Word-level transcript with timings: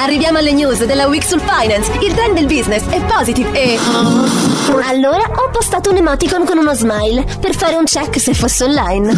Arriviamo 0.00 0.38
alle 0.38 0.52
news 0.52 0.84
della 0.84 1.06
Week 1.08 1.24
sul 1.24 1.40
Finance. 1.40 1.90
Il 2.00 2.14
trend 2.14 2.34
del 2.34 2.46
business 2.46 2.84
è 2.88 3.00
positive 3.04 3.50
e. 3.52 3.78
Allora 4.86 5.28
ho 5.34 5.50
postato 5.50 5.90
un 5.90 5.96
emoticon 5.96 6.44
con 6.44 6.56
uno 6.56 6.72
smile 6.72 7.24
per 7.40 7.54
fare 7.54 7.74
un 7.74 7.84
check 7.84 8.20
se 8.20 8.32
fosse 8.32 8.62
online. 8.64 9.12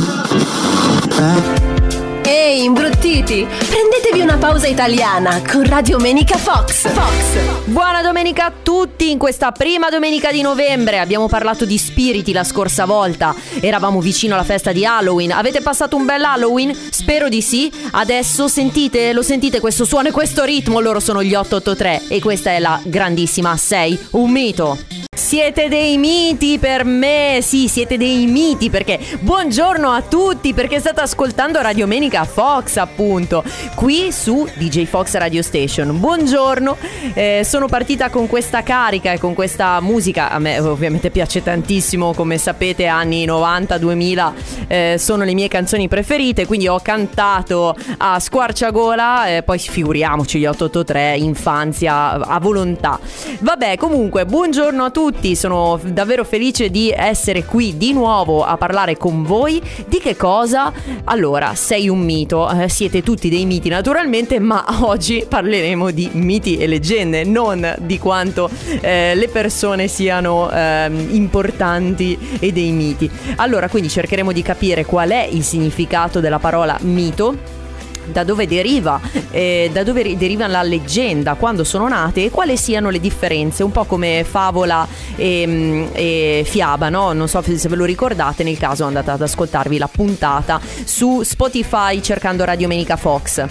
Imbruttiti! 2.61 3.47
Prendetevi 3.47 4.21
una 4.21 4.37
pausa 4.37 4.67
italiana 4.67 5.41
con 5.51 5.65
Radio 5.65 5.99
Menica 5.99 6.37
Fox. 6.37 6.91
Fox. 6.93 7.65
Buona 7.65 8.03
domenica 8.03 8.45
a 8.45 8.53
tutti 8.63 9.11
in 9.11 9.17
questa 9.17 9.51
prima 9.51 9.89
domenica 9.89 10.31
di 10.31 10.43
novembre. 10.43 10.99
Abbiamo 10.99 11.27
parlato 11.27 11.65
di 11.65 11.79
spiriti 11.79 12.35
la 12.35 12.45
scorsa 12.45 12.85
volta. 12.85 13.35
Eravamo 13.61 14.03
vicino 14.03 14.35
alla 14.35 14.45
festa 14.45 14.73
di 14.73 14.85
Halloween. 14.85 15.33
Avete 15.33 15.63
passato 15.63 15.97
un 15.97 16.05
bel 16.05 16.23
Halloween? 16.23 16.77
Spero 16.91 17.31
di 17.31 17.41
sì. 17.41 17.73
Adesso 17.93 18.47
sentite, 18.47 19.15
lo 19.15 19.23
sentite 19.23 19.59
questo 19.59 19.87
suono 19.87 20.09
e 20.09 20.13
questo 20.13 20.45
ritmo? 20.45 20.81
Loro 20.81 21.01
sono 21.01 21.23
gli 21.23 21.35
883 21.35 22.09
e 22.09 22.21
questa 22.21 22.51
è 22.51 22.59
la 22.59 22.79
grandissima 22.85 23.57
6, 23.57 24.09
un 24.11 24.31
mito. 24.31 24.79
Siete 25.17 25.69
dei 25.69 25.97
miti 25.97 26.59
per 26.59 26.85
me, 26.85 27.39
sì, 27.41 27.69
siete 27.69 27.97
dei 27.97 28.27
miti 28.27 28.69
perché 28.69 28.99
buongiorno 29.21 29.89
a 29.91 30.02
tutti 30.02 30.55
perché 30.55 30.80
state 30.80 31.01
ascoltando 31.01 31.61
Radio 31.61 31.87
Menica 31.87 32.24
Fox 32.24 32.49
appunto 32.51 33.45
qui 33.76 34.10
su 34.10 34.46
DJ 34.56 34.84
Fox 34.84 35.15
Radio 35.15 35.40
Station. 35.40 35.98
Buongiorno, 36.01 36.76
eh, 37.15 37.43
sono 37.45 37.66
partita 37.66 38.10
con 38.10 38.26
questa 38.26 38.65
carica 38.65 39.12
e 39.12 39.18
con 39.18 39.34
questa 39.34 39.80
musica, 39.80 40.30
a 40.30 40.38
me 40.40 40.59
ovviamente 40.59 41.10
piace 41.10 41.45
tantissimo, 41.45 42.12
come 42.12 42.38
sapete 42.38 42.87
anni 42.87 43.24
90-2000 43.24 44.32
eh, 44.66 44.96
sono 44.98 45.24
le 45.24 45.34
mie 45.34 45.48
canzoni 45.48 45.87
preferite, 45.87 46.46
quindi 46.46 46.66
ho 46.66 46.80
cantato 46.80 47.76
a 47.98 48.18
squarciagola, 48.18 49.28
eh, 49.28 49.43
poi 49.43 49.59
figuriamoci 49.59 50.38
gli 50.40 50.46
883, 50.46 51.16
infanzia 51.18 52.12
a 52.12 52.38
volontà. 52.40 52.98
Vabbè, 53.40 53.76
comunque, 53.76 54.26
buongiorno 54.26 54.84
a 54.84 54.90
tutti, 54.90 55.37
sono 55.37 55.80
davvero 55.84 56.24
felice 56.24 56.71
di 56.71 56.93
essere 56.95 57.45
qui 57.45 57.76
di 57.76 57.93
nuovo 57.93 58.45
a 58.45 58.56
parlare 58.56 58.96
con 58.96 59.23
voi. 59.23 59.62
Di 59.87 59.98
che 59.98 60.16
cosa? 60.16 60.73
Allora, 61.04 61.54
sei 61.54 61.88
un 61.88 62.01
mito, 62.01 62.30
eh, 62.37 62.69
siete 62.69 63.03
tutti 63.03 63.29
dei 63.29 63.45
miti 63.45 63.69
naturalmente, 63.69 64.39
ma 64.39 64.65
oggi 64.83 65.25
parleremo 65.28 65.91
di 65.91 66.09
miti 66.12 66.56
e 66.56 66.67
leggende, 66.67 67.25
non 67.25 67.75
di 67.81 67.99
quanto 67.99 68.49
eh, 68.81 69.15
le 69.15 69.28
persone 69.28 69.89
siano 69.89 70.51
eh, 70.51 70.91
importanti 71.11 72.17
e 72.39 72.53
dei 72.53 72.71
miti. 72.71 73.11
Allora, 73.37 73.69
quindi 73.69 73.89
cercheremo 73.89 74.33
di 74.33 74.43
capire 74.43 74.84
qual 74.84 75.11
è 75.11 75.28
il 75.31 75.43
significato 75.43 76.21
della 76.21 76.39
parola 76.39 76.77
mito 76.83 77.59
da 78.04 78.25
dove 78.25 78.47
deriva, 78.47 79.00
eh, 79.31 79.70
da 79.72 79.82
dove 79.82 80.16
deriva 80.16 80.47
la 80.47 80.62
leggenda, 80.62 81.34
quando 81.34 81.65
sono 81.65 81.88
nate 81.88 82.25
e 82.25 82.31
quali 82.31 82.56
siano 82.56 82.91
le 82.91 83.00
differenze, 83.00 83.62
un 83.62 83.72
po' 83.72 83.84
come 83.84 84.25
favola 84.28 84.87
e, 85.16 85.44
mm, 85.47 85.87
e 85.93 86.43
fiaba, 86.47 86.88
no? 86.88 87.12
Non 87.12 87.28
so 87.28 87.43
se 87.43 87.69
ve 87.69 87.76
lo 87.76 87.84
ricordate, 87.84 88.43
nel 88.43 88.59
caso 88.59 88.84
andate 88.84 89.10
ad 89.10 89.22
ascoltarvi 89.22 89.78
la 89.78 89.89
puntata 89.89 90.60
su 90.84 91.22
Spotify 91.22 92.00
cercando 92.00 92.44
Radio 92.44 92.69
Menica 92.69 92.97
Fox. 92.97 93.44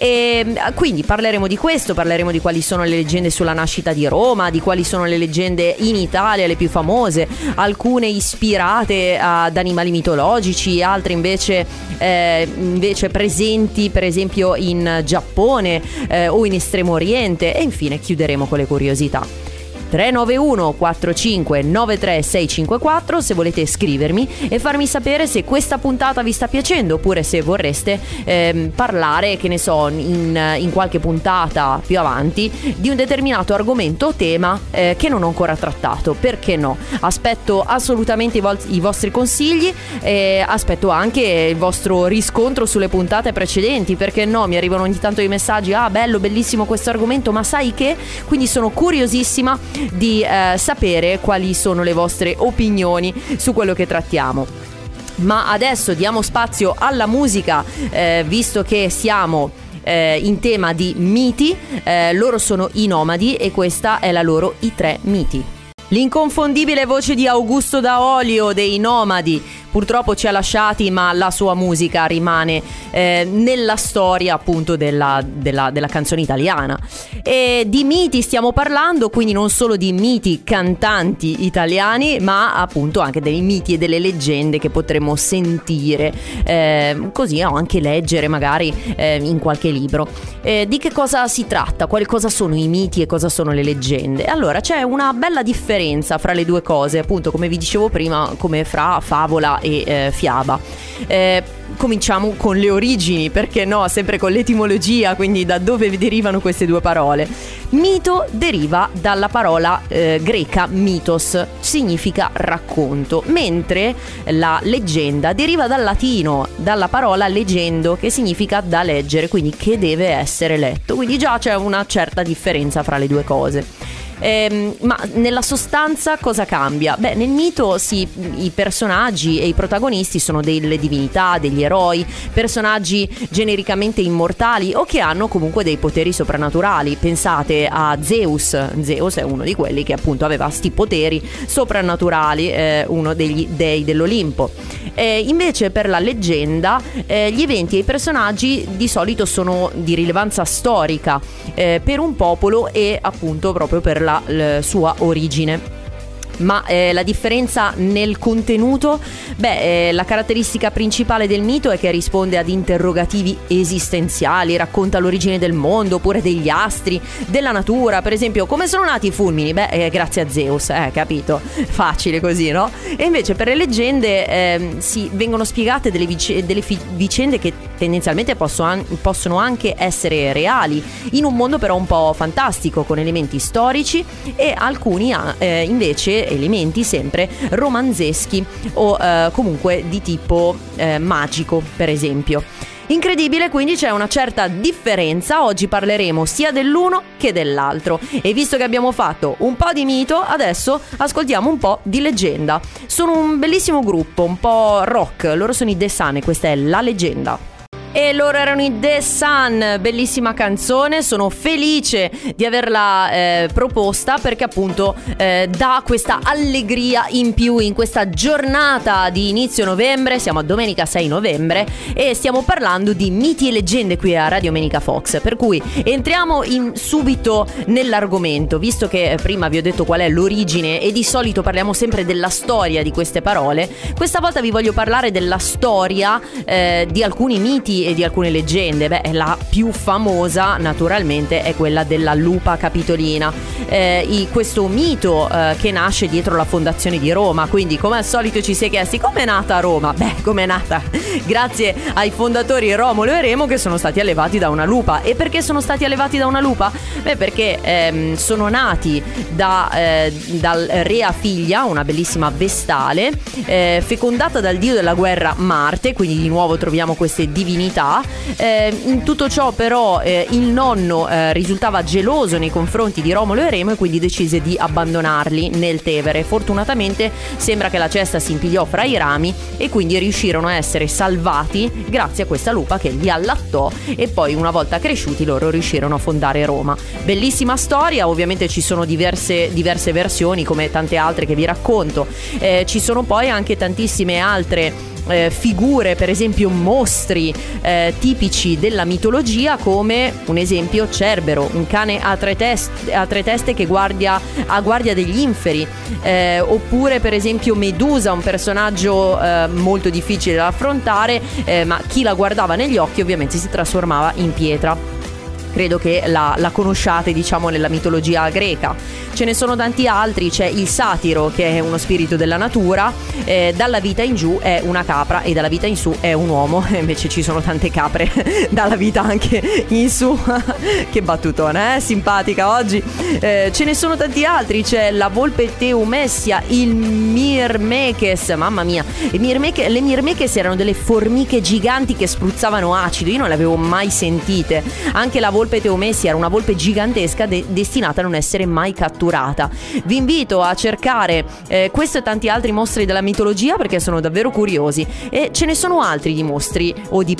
E 0.00 0.44
mm, 0.46 0.56
quindi 0.74 1.02
parleremo 1.02 1.48
di 1.48 1.56
questo, 1.56 1.92
parleremo 1.92 2.30
di 2.30 2.38
quali 2.40 2.62
sono 2.62 2.84
le 2.84 2.90
leggende 2.90 3.30
sulla 3.30 3.52
nascita 3.52 3.92
di 3.92 4.06
Roma, 4.06 4.48
di 4.48 4.60
quali 4.60 4.84
sono 4.84 5.04
le 5.04 5.18
leggende 5.18 5.74
in 5.78 5.96
Italia, 5.96 6.46
le 6.46 6.54
più 6.54 6.68
famose, 6.68 7.26
alcune 7.56 8.06
ispirate 8.06 9.18
ad 9.20 9.56
animali 9.56 9.90
mitologici, 9.90 10.80
altre 10.82 11.14
invece, 11.14 11.66
eh, 11.98 12.48
invece 12.56 13.08
presenti 13.08 13.90
per 13.90 14.04
esempio 14.04 14.54
in 14.54 15.02
Giappone 15.04 15.82
eh, 16.08 16.28
o 16.28 16.46
in 16.46 16.54
Estremo 16.54 16.92
Oriente 16.92 17.52
e 17.52 17.62
infine 17.62 17.98
chiuderemo 17.98 18.46
con 18.46 18.58
le 18.58 18.66
curiosità. 18.66 19.56
391 19.88 20.72
45 20.72 21.62
93 21.62 22.22
654 22.22 23.20
se 23.20 23.34
volete 23.34 23.66
scrivermi 23.66 24.28
e 24.48 24.58
farmi 24.58 24.86
sapere 24.86 25.26
se 25.26 25.44
questa 25.44 25.78
puntata 25.78 26.22
vi 26.22 26.32
sta 26.32 26.48
piacendo 26.48 26.94
oppure 26.94 27.22
se 27.22 27.42
vorreste 27.42 27.98
ehm, 28.24 28.70
parlare, 28.74 29.36
che 29.36 29.48
ne 29.48 29.58
so, 29.58 29.88
in, 29.88 30.38
in, 30.58 30.70
qualche 30.70 30.98
puntata 30.98 31.80
più 31.84 31.98
avanti 31.98 32.50
di 32.76 32.88
un 32.88 32.96
determinato 32.96 33.54
argomento 33.54 34.06
o 34.06 34.14
tema 34.14 34.58
eh, 34.70 34.94
che 34.98 35.08
non 35.08 35.22
ho 35.22 35.26
ancora 35.26 35.56
trattato. 35.56 36.14
Perché 36.18 36.56
no? 36.56 36.76
Aspetto 37.00 37.62
assolutamente 37.62 38.38
i, 38.38 38.40
vo- 38.40 38.56
i 38.68 38.80
vostri 38.80 39.10
consigli 39.10 39.72
e 40.00 40.44
aspetto 40.46 40.90
anche 40.90 41.22
il 41.50 41.56
vostro 41.56 42.06
riscontro 42.06 42.66
sulle 42.66 42.88
puntate 42.88 43.32
precedenti. 43.32 43.96
Perché 43.96 44.24
no? 44.24 44.46
Mi 44.46 44.56
arrivano 44.56 44.82
ogni 44.82 44.98
tanto 44.98 45.20
i 45.20 45.28
messaggi: 45.28 45.72
ah, 45.72 45.90
bello, 45.90 46.18
bellissimo 46.18 46.64
questo 46.64 46.90
argomento, 46.90 47.32
ma 47.32 47.42
sai 47.42 47.74
che? 47.74 47.96
Quindi 48.26 48.46
sono 48.46 48.70
curiosissima 48.70 49.58
di 49.92 50.22
eh, 50.22 50.54
sapere 50.56 51.18
quali 51.20 51.54
sono 51.54 51.82
le 51.82 51.92
vostre 51.92 52.34
opinioni 52.38 53.12
su 53.36 53.52
quello 53.52 53.74
che 53.74 53.86
trattiamo. 53.86 54.46
Ma 55.16 55.50
adesso 55.50 55.94
diamo 55.94 56.22
spazio 56.22 56.74
alla 56.78 57.06
musica, 57.06 57.64
eh, 57.90 58.24
visto 58.26 58.62
che 58.62 58.88
siamo 58.88 59.50
eh, 59.82 60.18
in 60.22 60.38
tema 60.38 60.72
di 60.72 60.94
miti. 60.96 61.56
Eh, 61.82 62.12
loro 62.12 62.38
sono 62.38 62.68
i 62.74 62.86
nomadi 62.86 63.34
e 63.34 63.50
questa 63.50 63.98
è 63.98 64.12
la 64.12 64.22
loro 64.22 64.54
I 64.60 64.72
tre 64.74 64.98
miti. 65.02 65.42
L'inconfondibile 65.90 66.84
voce 66.84 67.14
di 67.14 67.26
Augusto 67.26 67.80
Daolio 67.80 68.52
dei 68.52 68.78
Nomadi 68.78 69.42
purtroppo 69.70 70.14
ci 70.14 70.26
ha 70.26 70.30
lasciati, 70.30 70.90
ma 70.90 71.12
la 71.12 71.30
sua 71.30 71.54
musica 71.54 72.06
rimane 72.06 72.62
eh, 72.90 73.26
nella 73.30 73.76
storia 73.76 74.34
appunto 74.34 74.76
della, 74.76 75.22
della, 75.24 75.70
della, 75.70 75.86
canzone 75.86 76.20
italiana. 76.20 76.78
E 77.22 77.64
di 77.66 77.84
miti 77.84 78.22
stiamo 78.22 78.52
parlando, 78.52 79.10
quindi 79.10 79.32
non 79.32 79.50
solo 79.50 79.76
di 79.76 79.92
miti 79.92 80.42
cantanti 80.44 81.44
italiani, 81.44 82.18
ma 82.20 82.54
appunto 82.54 83.00
anche 83.00 83.20
dei 83.20 83.40
miti 83.40 83.74
e 83.74 83.78
delle 83.78 83.98
leggende 83.98 84.58
che 84.58 84.70
potremmo 84.70 85.16
sentire, 85.16 86.12
eh, 86.44 87.10
così 87.12 87.42
o 87.42 87.54
anche 87.54 87.80
leggere 87.80 88.28
magari 88.28 88.72
eh, 88.96 89.20
in 89.22 89.38
qualche 89.38 89.70
libro. 89.70 90.08
Eh, 90.42 90.66
di 90.68 90.78
che 90.78 90.92
cosa 90.92 91.28
si 91.28 91.46
tratta? 91.46 91.86
Quali 91.86 92.04
cosa 92.04 92.28
sono 92.28 92.54
i 92.54 92.68
miti 92.68 93.02
e 93.02 93.06
cosa 93.06 93.28
sono 93.28 93.52
le 93.52 93.62
leggende? 93.62 94.24
Allora 94.24 94.60
c'è 94.60 94.82
una 94.82 95.12
bella 95.12 95.42
differenza 95.42 96.18
fra 96.18 96.32
le 96.32 96.44
due 96.44 96.62
cose, 96.62 96.98
appunto 96.98 97.30
come 97.30 97.48
vi 97.48 97.58
dicevo 97.58 97.88
prima, 97.88 98.34
come 98.38 98.64
fra 98.64 99.00
favola 99.00 99.57
e 99.60 99.84
eh, 99.86 100.10
fiaba. 100.12 100.58
Eh, 101.06 101.42
cominciamo 101.76 102.34
con 102.36 102.56
le 102.56 102.70
origini, 102.70 103.30
perché 103.30 103.64
no, 103.64 103.86
sempre 103.88 104.18
con 104.18 104.32
l'etimologia, 104.32 105.14
quindi 105.14 105.44
da 105.44 105.58
dove 105.58 105.96
derivano 105.96 106.40
queste 106.40 106.66
due 106.66 106.80
parole. 106.80 107.28
Mito 107.70 108.26
deriva 108.30 108.88
dalla 108.92 109.28
parola 109.28 109.82
eh, 109.88 110.20
greca 110.22 110.66
mitos, 110.66 111.46
significa 111.60 112.30
racconto, 112.32 113.22
mentre 113.26 113.94
la 114.26 114.58
leggenda 114.62 115.32
deriva 115.32 115.66
dal 115.66 115.82
latino, 115.82 116.48
dalla 116.56 116.88
parola 116.88 117.28
leggendo, 117.28 117.96
che 117.96 118.10
significa 118.10 118.60
da 118.60 118.82
leggere, 118.82 119.28
quindi 119.28 119.50
che 119.50 119.78
deve 119.78 120.08
essere 120.08 120.56
letto. 120.56 120.94
Quindi 120.94 121.18
già 121.18 121.38
c'è 121.38 121.54
una 121.54 121.84
certa 121.86 122.22
differenza 122.22 122.82
fra 122.82 122.98
le 122.98 123.06
due 123.06 123.24
cose. 123.24 124.06
Eh, 124.20 124.76
ma 124.80 124.98
nella 125.14 125.42
sostanza 125.42 126.16
cosa 126.18 126.44
cambia? 126.44 126.96
Beh, 126.98 127.14
nel 127.14 127.28
mito 127.28 127.78
sì, 127.78 128.06
i 128.36 128.50
personaggi 128.54 129.40
e 129.40 129.46
i 129.46 129.52
protagonisti 129.52 130.18
sono 130.18 130.40
delle 130.40 130.78
divinità, 130.78 131.38
degli 131.38 131.62
eroi, 131.62 132.04
personaggi 132.32 133.08
genericamente 133.30 134.00
immortali 134.00 134.74
o 134.74 134.84
che 134.84 135.00
hanno 135.00 135.28
comunque 135.28 135.64
dei 135.64 135.76
poteri 135.76 136.12
soprannaturali. 136.12 136.96
Pensate 136.98 137.68
a 137.70 137.96
Zeus, 138.00 138.56
Zeus 138.82 139.16
è 139.16 139.22
uno 139.22 139.44
di 139.44 139.54
quelli 139.54 139.82
che 139.84 139.92
appunto 139.92 140.24
aveva 140.24 140.48
sti 140.48 140.70
poteri 140.70 141.22
soprannaturali, 141.46 142.50
eh, 142.50 142.84
uno 142.88 143.14
degli 143.14 143.46
dei 143.46 143.84
dell'Olimpo. 143.84 144.50
Eh, 144.94 145.24
invece 145.26 145.70
per 145.70 145.88
la 145.88 146.00
leggenda 146.00 146.80
eh, 147.06 147.30
gli 147.30 147.42
eventi 147.42 147.76
e 147.76 147.80
i 147.80 147.84
personaggi 147.84 148.66
di 148.72 148.88
solito 148.88 149.24
sono 149.24 149.70
di 149.74 149.94
rilevanza 149.94 150.44
storica 150.44 151.20
eh, 151.54 151.80
per 151.82 152.00
un 152.00 152.16
popolo 152.16 152.68
e 152.72 152.98
appunto 153.00 153.52
proprio 153.52 153.80
per 153.80 154.00
la 154.00 154.07
sua 154.60 154.94
origine. 154.98 155.60
Ma 156.38 156.64
eh, 156.66 156.92
la 156.92 157.02
differenza 157.02 157.72
nel 157.76 158.18
contenuto? 158.18 159.00
Beh, 159.36 159.88
eh, 159.88 159.92
la 159.92 160.04
caratteristica 160.04 160.70
principale 160.70 161.26
del 161.26 161.42
mito 161.42 161.70
è 161.70 161.78
che 161.78 161.90
risponde 161.90 162.38
ad 162.38 162.48
interrogativi 162.48 163.36
esistenziali, 163.48 164.56
racconta 164.56 164.98
l'origine 164.98 165.38
del 165.38 165.52
mondo, 165.52 165.96
oppure 165.96 166.22
degli 166.22 166.48
astri, 166.48 167.00
della 167.26 167.52
natura, 167.52 168.02
per 168.02 168.12
esempio, 168.12 168.46
come 168.46 168.66
sono 168.66 168.84
nati 168.84 169.08
i 169.08 169.10
fulmini? 169.10 169.52
Beh, 169.52 169.68
eh, 169.68 169.90
grazie 169.90 170.22
a 170.22 170.28
Zeus, 170.28 170.70
eh, 170.70 170.90
capito? 170.92 171.40
Facile 171.44 172.20
così, 172.20 172.50
no? 172.50 172.70
E 172.96 173.04
invece 173.04 173.34
per 173.34 173.48
le 173.48 173.54
leggende 173.54 174.26
eh, 174.26 174.74
si 174.78 175.10
vengono 175.12 175.44
spiegate 175.44 175.90
delle, 175.90 176.06
vic- 176.06 176.44
delle 176.44 176.60
fi- 176.60 176.78
vicende 176.94 177.38
che 177.38 177.52
tendenzialmente 177.76 178.36
an- 178.58 178.84
possono 179.00 179.36
anche 179.36 179.74
essere 179.76 180.32
reali, 180.32 180.82
in 181.12 181.24
un 181.24 181.34
mondo 181.34 181.58
però 181.58 181.76
un 181.76 181.86
po' 181.86 182.12
fantastico, 182.14 182.82
con 182.84 182.98
elementi 182.98 183.38
storici 183.38 184.04
e 184.36 184.54
alcuni 184.56 185.14
eh, 185.38 185.62
invece 185.62 186.27
elementi 186.28 186.84
sempre 186.84 187.28
romanzeschi 187.50 188.44
o 188.74 188.96
eh, 189.00 189.30
comunque 189.32 189.84
di 189.88 190.02
tipo 190.02 190.56
eh, 190.76 190.98
magico, 190.98 191.62
per 191.76 191.88
esempio. 191.88 192.42
Incredibile, 192.90 193.50
quindi 193.50 193.74
c'è 193.74 193.90
una 193.90 194.08
certa 194.08 194.48
differenza. 194.48 195.44
Oggi 195.44 195.68
parleremo 195.68 196.24
sia 196.24 196.52
dell'uno 196.52 197.02
che 197.18 197.32
dell'altro. 197.32 198.00
E 198.22 198.32
visto 198.32 198.56
che 198.56 198.62
abbiamo 198.62 198.92
fatto 198.92 199.34
un 199.40 199.56
po' 199.56 199.72
di 199.74 199.84
mito, 199.84 200.16
adesso 200.16 200.80
ascoltiamo 200.96 201.50
un 201.50 201.58
po' 201.58 201.80
di 201.82 202.00
leggenda. 202.00 202.60
Sono 202.86 203.18
un 203.18 203.38
bellissimo 203.38 203.80
gruppo, 203.80 204.24
un 204.24 204.38
po' 204.38 204.84
rock. 204.84 205.32
Loro 205.34 205.52
sono 205.52 205.68
i 205.68 205.76
The 205.76 205.88
Sun 205.88 206.16
e 206.16 206.22
questa 206.22 206.48
è 206.48 206.56
la 206.56 206.80
leggenda. 206.80 207.57
E 207.90 208.12
loro 208.12 208.36
erano 208.36 208.60
i 208.62 208.78
The 208.78 209.00
Sun, 209.00 209.78
bellissima 209.80 210.34
canzone, 210.34 211.02
sono 211.02 211.30
felice 211.30 212.10
di 212.36 212.44
averla 212.44 213.10
eh, 213.10 213.48
proposta 213.52 214.18
perché 214.20 214.44
appunto 214.44 214.94
eh, 215.16 215.48
dà 215.50 215.82
questa 215.84 216.20
allegria 216.22 217.06
in 217.08 217.32
più 217.32 217.58
in 217.58 217.72
questa 217.72 218.10
giornata 218.10 219.08
di 219.08 219.30
inizio 219.30 219.64
novembre, 219.64 220.18
siamo 220.18 220.40
a 220.40 220.42
domenica 220.42 220.84
6 220.84 221.08
novembre 221.08 221.66
e 221.94 222.14
stiamo 222.14 222.42
parlando 222.42 222.92
di 222.92 223.10
miti 223.10 223.48
e 223.48 223.52
leggende 223.52 223.96
qui 223.96 224.14
a 224.14 224.28
Radio 224.28 224.50
Domenica 224.50 224.80
Fox, 224.80 225.20
per 225.22 225.36
cui 225.36 225.60
entriamo 225.82 226.44
in, 226.44 226.72
subito 226.74 227.46
nell'argomento, 227.66 228.58
visto 228.58 228.86
che 228.86 229.16
prima 229.20 229.48
vi 229.48 229.58
ho 229.58 229.62
detto 229.62 229.84
qual 229.84 230.00
è 230.00 230.08
l'origine 230.10 230.80
e 230.80 230.92
di 230.92 231.02
solito 231.02 231.42
parliamo 231.42 231.72
sempre 231.72 232.04
della 232.04 232.28
storia 232.28 232.82
di 232.82 232.90
queste 232.90 233.22
parole, 233.22 233.68
questa 233.96 234.20
volta 234.20 234.42
vi 234.42 234.50
voglio 234.50 234.72
parlare 234.72 235.10
della 235.10 235.38
storia 235.38 236.20
eh, 236.44 236.86
di 236.90 237.02
alcuni 237.02 237.38
miti 237.38 237.77
e 237.86 237.94
di 237.94 238.04
alcune 238.04 238.30
leggende. 238.30 238.88
Beh, 238.88 239.12
la 239.12 239.36
più 239.48 239.72
famosa 239.72 240.56
naturalmente 240.56 241.42
è 241.42 241.54
quella 241.54 241.84
della 241.84 242.14
lupa 242.14 242.56
capitolina. 242.56 243.32
Eh, 243.66 244.04
i, 244.08 244.28
questo 244.30 244.66
mito 244.68 245.28
eh, 245.28 245.56
che 245.58 245.70
nasce 245.70 246.08
dietro 246.08 246.36
la 246.36 246.44
fondazione 246.44 246.98
di 246.98 247.10
Roma. 247.12 247.46
Quindi, 247.46 247.78
come 247.78 247.98
al 247.98 248.04
solito, 248.04 248.40
ci 248.40 248.54
si 248.54 248.66
è 248.66 248.70
chiesti 248.70 248.98
come 248.98 249.22
è 249.22 249.24
nata 249.24 249.60
Roma? 249.60 249.92
Beh, 249.92 250.16
come 250.22 250.44
è 250.44 250.46
nata? 250.46 250.82
Grazie 251.24 251.74
ai 251.94 252.10
fondatori 252.10 252.74
Romolo 252.74 253.12
e 253.12 253.20
Remo 253.20 253.46
che 253.46 253.58
sono 253.58 253.76
stati 253.76 254.00
allevati 254.00 254.38
da 254.38 254.50
una 254.50 254.64
lupa. 254.64 255.02
E 255.02 255.14
perché 255.14 255.42
sono 255.42 255.60
stati 255.60 255.84
allevati 255.84 256.18
da 256.18 256.26
una 256.26 256.40
lupa? 256.40 256.72
Beh, 257.02 257.16
perché 257.16 257.58
ehm, 257.60 258.16
sono 258.16 258.48
nati 258.48 259.02
da, 259.30 259.70
eh, 259.74 260.12
dal 260.40 260.66
re 260.66 261.02
a 261.02 261.12
figlia, 261.12 261.64
una 261.64 261.84
bellissima 261.84 262.30
vestale, 262.34 263.10
eh, 263.44 263.82
fecondata 263.84 264.40
dal 264.40 264.56
dio 264.56 264.74
della 264.74 264.94
guerra 264.94 265.34
Marte. 265.36 265.92
Quindi, 265.92 266.20
di 266.20 266.28
nuovo 266.28 266.56
troviamo 266.56 266.94
queste 266.94 267.30
divinità 267.30 267.67
comunità. 267.68 268.02
Eh, 268.36 268.76
in 268.84 269.02
tutto 269.02 269.28
ciò 269.28 269.52
però 269.52 270.00
eh, 270.00 270.26
il 270.30 270.40
nonno 270.40 271.08
eh, 271.08 271.32
risultava 271.32 271.82
geloso 271.84 272.38
nei 272.38 272.50
confronti 272.50 273.02
di 273.02 273.12
Romolo 273.12 273.42
e 273.42 273.50
Remo 273.50 273.72
e 273.72 273.76
quindi 273.76 273.98
decise 273.98 274.40
di 274.40 274.56
abbandonarli 274.58 275.50
nel 275.50 275.82
Tevere. 275.82 276.24
Fortunatamente 276.24 277.10
sembra 277.36 277.70
che 277.70 277.78
la 277.78 277.88
cesta 277.88 278.18
si 278.18 278.32
impigliò 278.32 278.64
fra 278.64 278.84
i 278.84 278.96
rami 278.96 279.34
e 279.56 279.68
quindi 279.68 279.98
riuscirono 279.98 280.48
a 280.48 280.54
essere 280.54 280.88
salvati 280.88 281.70
grazie 281.88 282.24
a 282.24 282.26
questa 282.26 282.52
lupa 282.52 282.78
che 282.78 282.90
li 282.90 283.10
allattò 283.10 283.70
e 283.84 284.08
poi 284.08 284.34
una 284.34 284.50
volta 284.50 284.78
cresciuti 284.78 285.24
loro 285.24 285.50
riuscirono 285.50 285.94
a 285.94 285.98
fondare 285.98 286.44
Roma. 286.44 286.76
Bellissima 287.04 287.56
storia, 287.56 288.08
ovviamente 288.08 288.48
ci 288.48 288.60
sono 288.60 288.84
diverse, 288.84 289.50
diverse 289.52 289.92
versioni 289.92 290.44
come 290.44 290.70
tante 290.70 290.96
altre 290.96 291.26
che 291.26 291.34
vi 291.34 291.44
racconto. 291.44 292.06
Eh, 292.38 292.64
ci 292.66 292.80
sono 292.80 293.02
poi 293.02 293.28
anche 293.28 293.56
tantissime 293.56 294.18
altre 294.18 294.96
eh, 295.08 295.30
figure, 295.30 295.94
per 295.94 296.10
esempio 296.10 296.48
mostri 296.48 297.32
eh, 297.60 297.94
tipici 297.98 298.58
della 298.58 298.84
mitologia 298.84 299.56
come 299.56 300.12
un 300.26 300.36
esempio 300.36 300.88
Cerbero, 300.88 301.48
un 301.52 301.66
cane 301.66 302.00
a 302.00 302.16
tre, 302.16 302.36
test- 302.36 302.90
a 302.92 303.06
tre 303.06 303.22
teste 303.22 303.54
che 303.54 303.66
guardia, 303.66 304.20
a 304.46 304.60
guardia 304.60 304.94
degli 304.94 305.18
inferi, 305.18 305.66
eh, 306.02 306.40
oppure 306.40 307.00
per 307.00 307.14
esempio 307.14 307.54
Medusa, 307.54 308.12
un 308.12 308.22
personaggio 308.22 309.20
eh, 309.20 309.46
molto 309.48 309.90
difficile 309.90 310.36
da 310.36 310.46
affrontare, 310.46 311.20
eh, 311.44 311.64
ma 311.64 311.80
chi 311.86 312.02
la 312.02 312.14
guardava 312.14 312.54
negli 312.54 312.76
occhi 312.76 313.00
ovviamente 313.00 313.36
si 313.38 313.48
trasformava 313.48 314.12
in 314.16 314.32
pietra 314.32 314.97
credo 315.58 315.76
che 315.78 316.04
la, 316.06 316.36
la, 316.38 316.50
conosciate 316.50 317.12
diciamo 317.12 317.48
nella 317.48 317.68
mitologia 317.68 318.28
greca. 318.28 318.76
Ce 319.12 319.24
ne 319.24 319.34
sono 319.34 319.56
tanti 319.56 319.88
altri, 319.88 320.30
c'è 320.30 320.46
il 320.46 320.68
satiro 320.68 321.32
che 321.34 321.56
è 321.56 321.58
uno 321.58 321.78
spirito 321.78 322.14
della 322.14 322.36
natura, 322.36 322.92
eh, 323.24 323.52
dalla 323.56 323.80
vita 323.80 324.02
in 324.02 324.14
giù 324.14 324.38
è 324.40 324.60
una 324.62 324.84
capra 324.84 325.22
e 325.22 325.32
dalla 325.32 325.48
vita 325.48 325.66
in 325.66 325.76
su 325.76 325.92
è 325.98 326.12
un 326.12 326.28
uomo, 326.28 326.64
invece 326.78 327.08
ci 327.08 327.24
sono 327.24 327.40
tante 327.40 327.72
capre 327.72 328.08
dalla 328.50 328.76
vita 328.76 329.02
anche 329.02 329.64
in 329.66 329.90
su, 329.90 330.16
che 330.92 331.02
battutona, 331.02 331.74
eh? 331.74 331.80
simpatica 331.80 332.52
oggi. 332.52 332.80
Eh, 333.18 333.50
ce 333.52 333.64
ne 333.64 333.74
sono 333.74 333.96
tanti 333.96 334.24
altri, 334.24 334.62
c'è 334.62 334.92
la 334.92 335.08
volpe 335.08 335.56
teumessia, 335.58 336.40
il 336.46 336.72
mirmekes, 336.76 338.28
mamma 338.36 338.62
mia, 338.62 338.84
mirmeche, 339.10 339.68
le 339.68 339.80
mirmekes 339.80 340.36
erano 340.36 340.54
delle 340.54 340.74
formiche 340.74 341.40
giganti 341.40 341.96
che 341.96 342.06
spruzzavano 342.06 342.76
acido, 342.76 343.10
io 343.10 343.18
non 343.18 343.26
le 343.26 343.34
avevo 343.34 343.56
mai 343.56 343.90
sentite, 343.90 344.62
anche 344.92 345.18
la 345.18 345.30
volpe 345.30 345.47
volpe 345.48 345.62
Teomessi 345.62 346.06
era 346.06 346.16
una 346.16 346.28
volpe 346.28 346.54
gigantesca 346.54 347.24
de- 347.24 347.46
destinata 347.48 348.00
a 348.00 348.02
non 348.02 348.14
essere 348.14 348.44
mai 348.44 348.74
catturata. 348.74 349.50
Vi 349.84 349.96
invito 349.96 350.42
a 350.42 350.54
cercare 350.54 351.24
eh, 351.48 351.70
questo 351.72 351.98
e 351.98 352.02
tanti 352.02 352.28
altri 352.28 352.52
mostri 352.52 352.84
della 352.84 353.00
mitologia 353.00 353.56
perché 353.56 353.80
sono 353.80 354.00
davvero 354.00 354.30
curiosi 354.30 354.86
e 355.08 355.30
ce 355.32 355.46
ne 355.46 355.54
sono 355.54 355.80
altri 355.80 356.12
di 356.12 356.22
mostri 356.22 356.74
o 356.90 357.02
di 357.02 357.16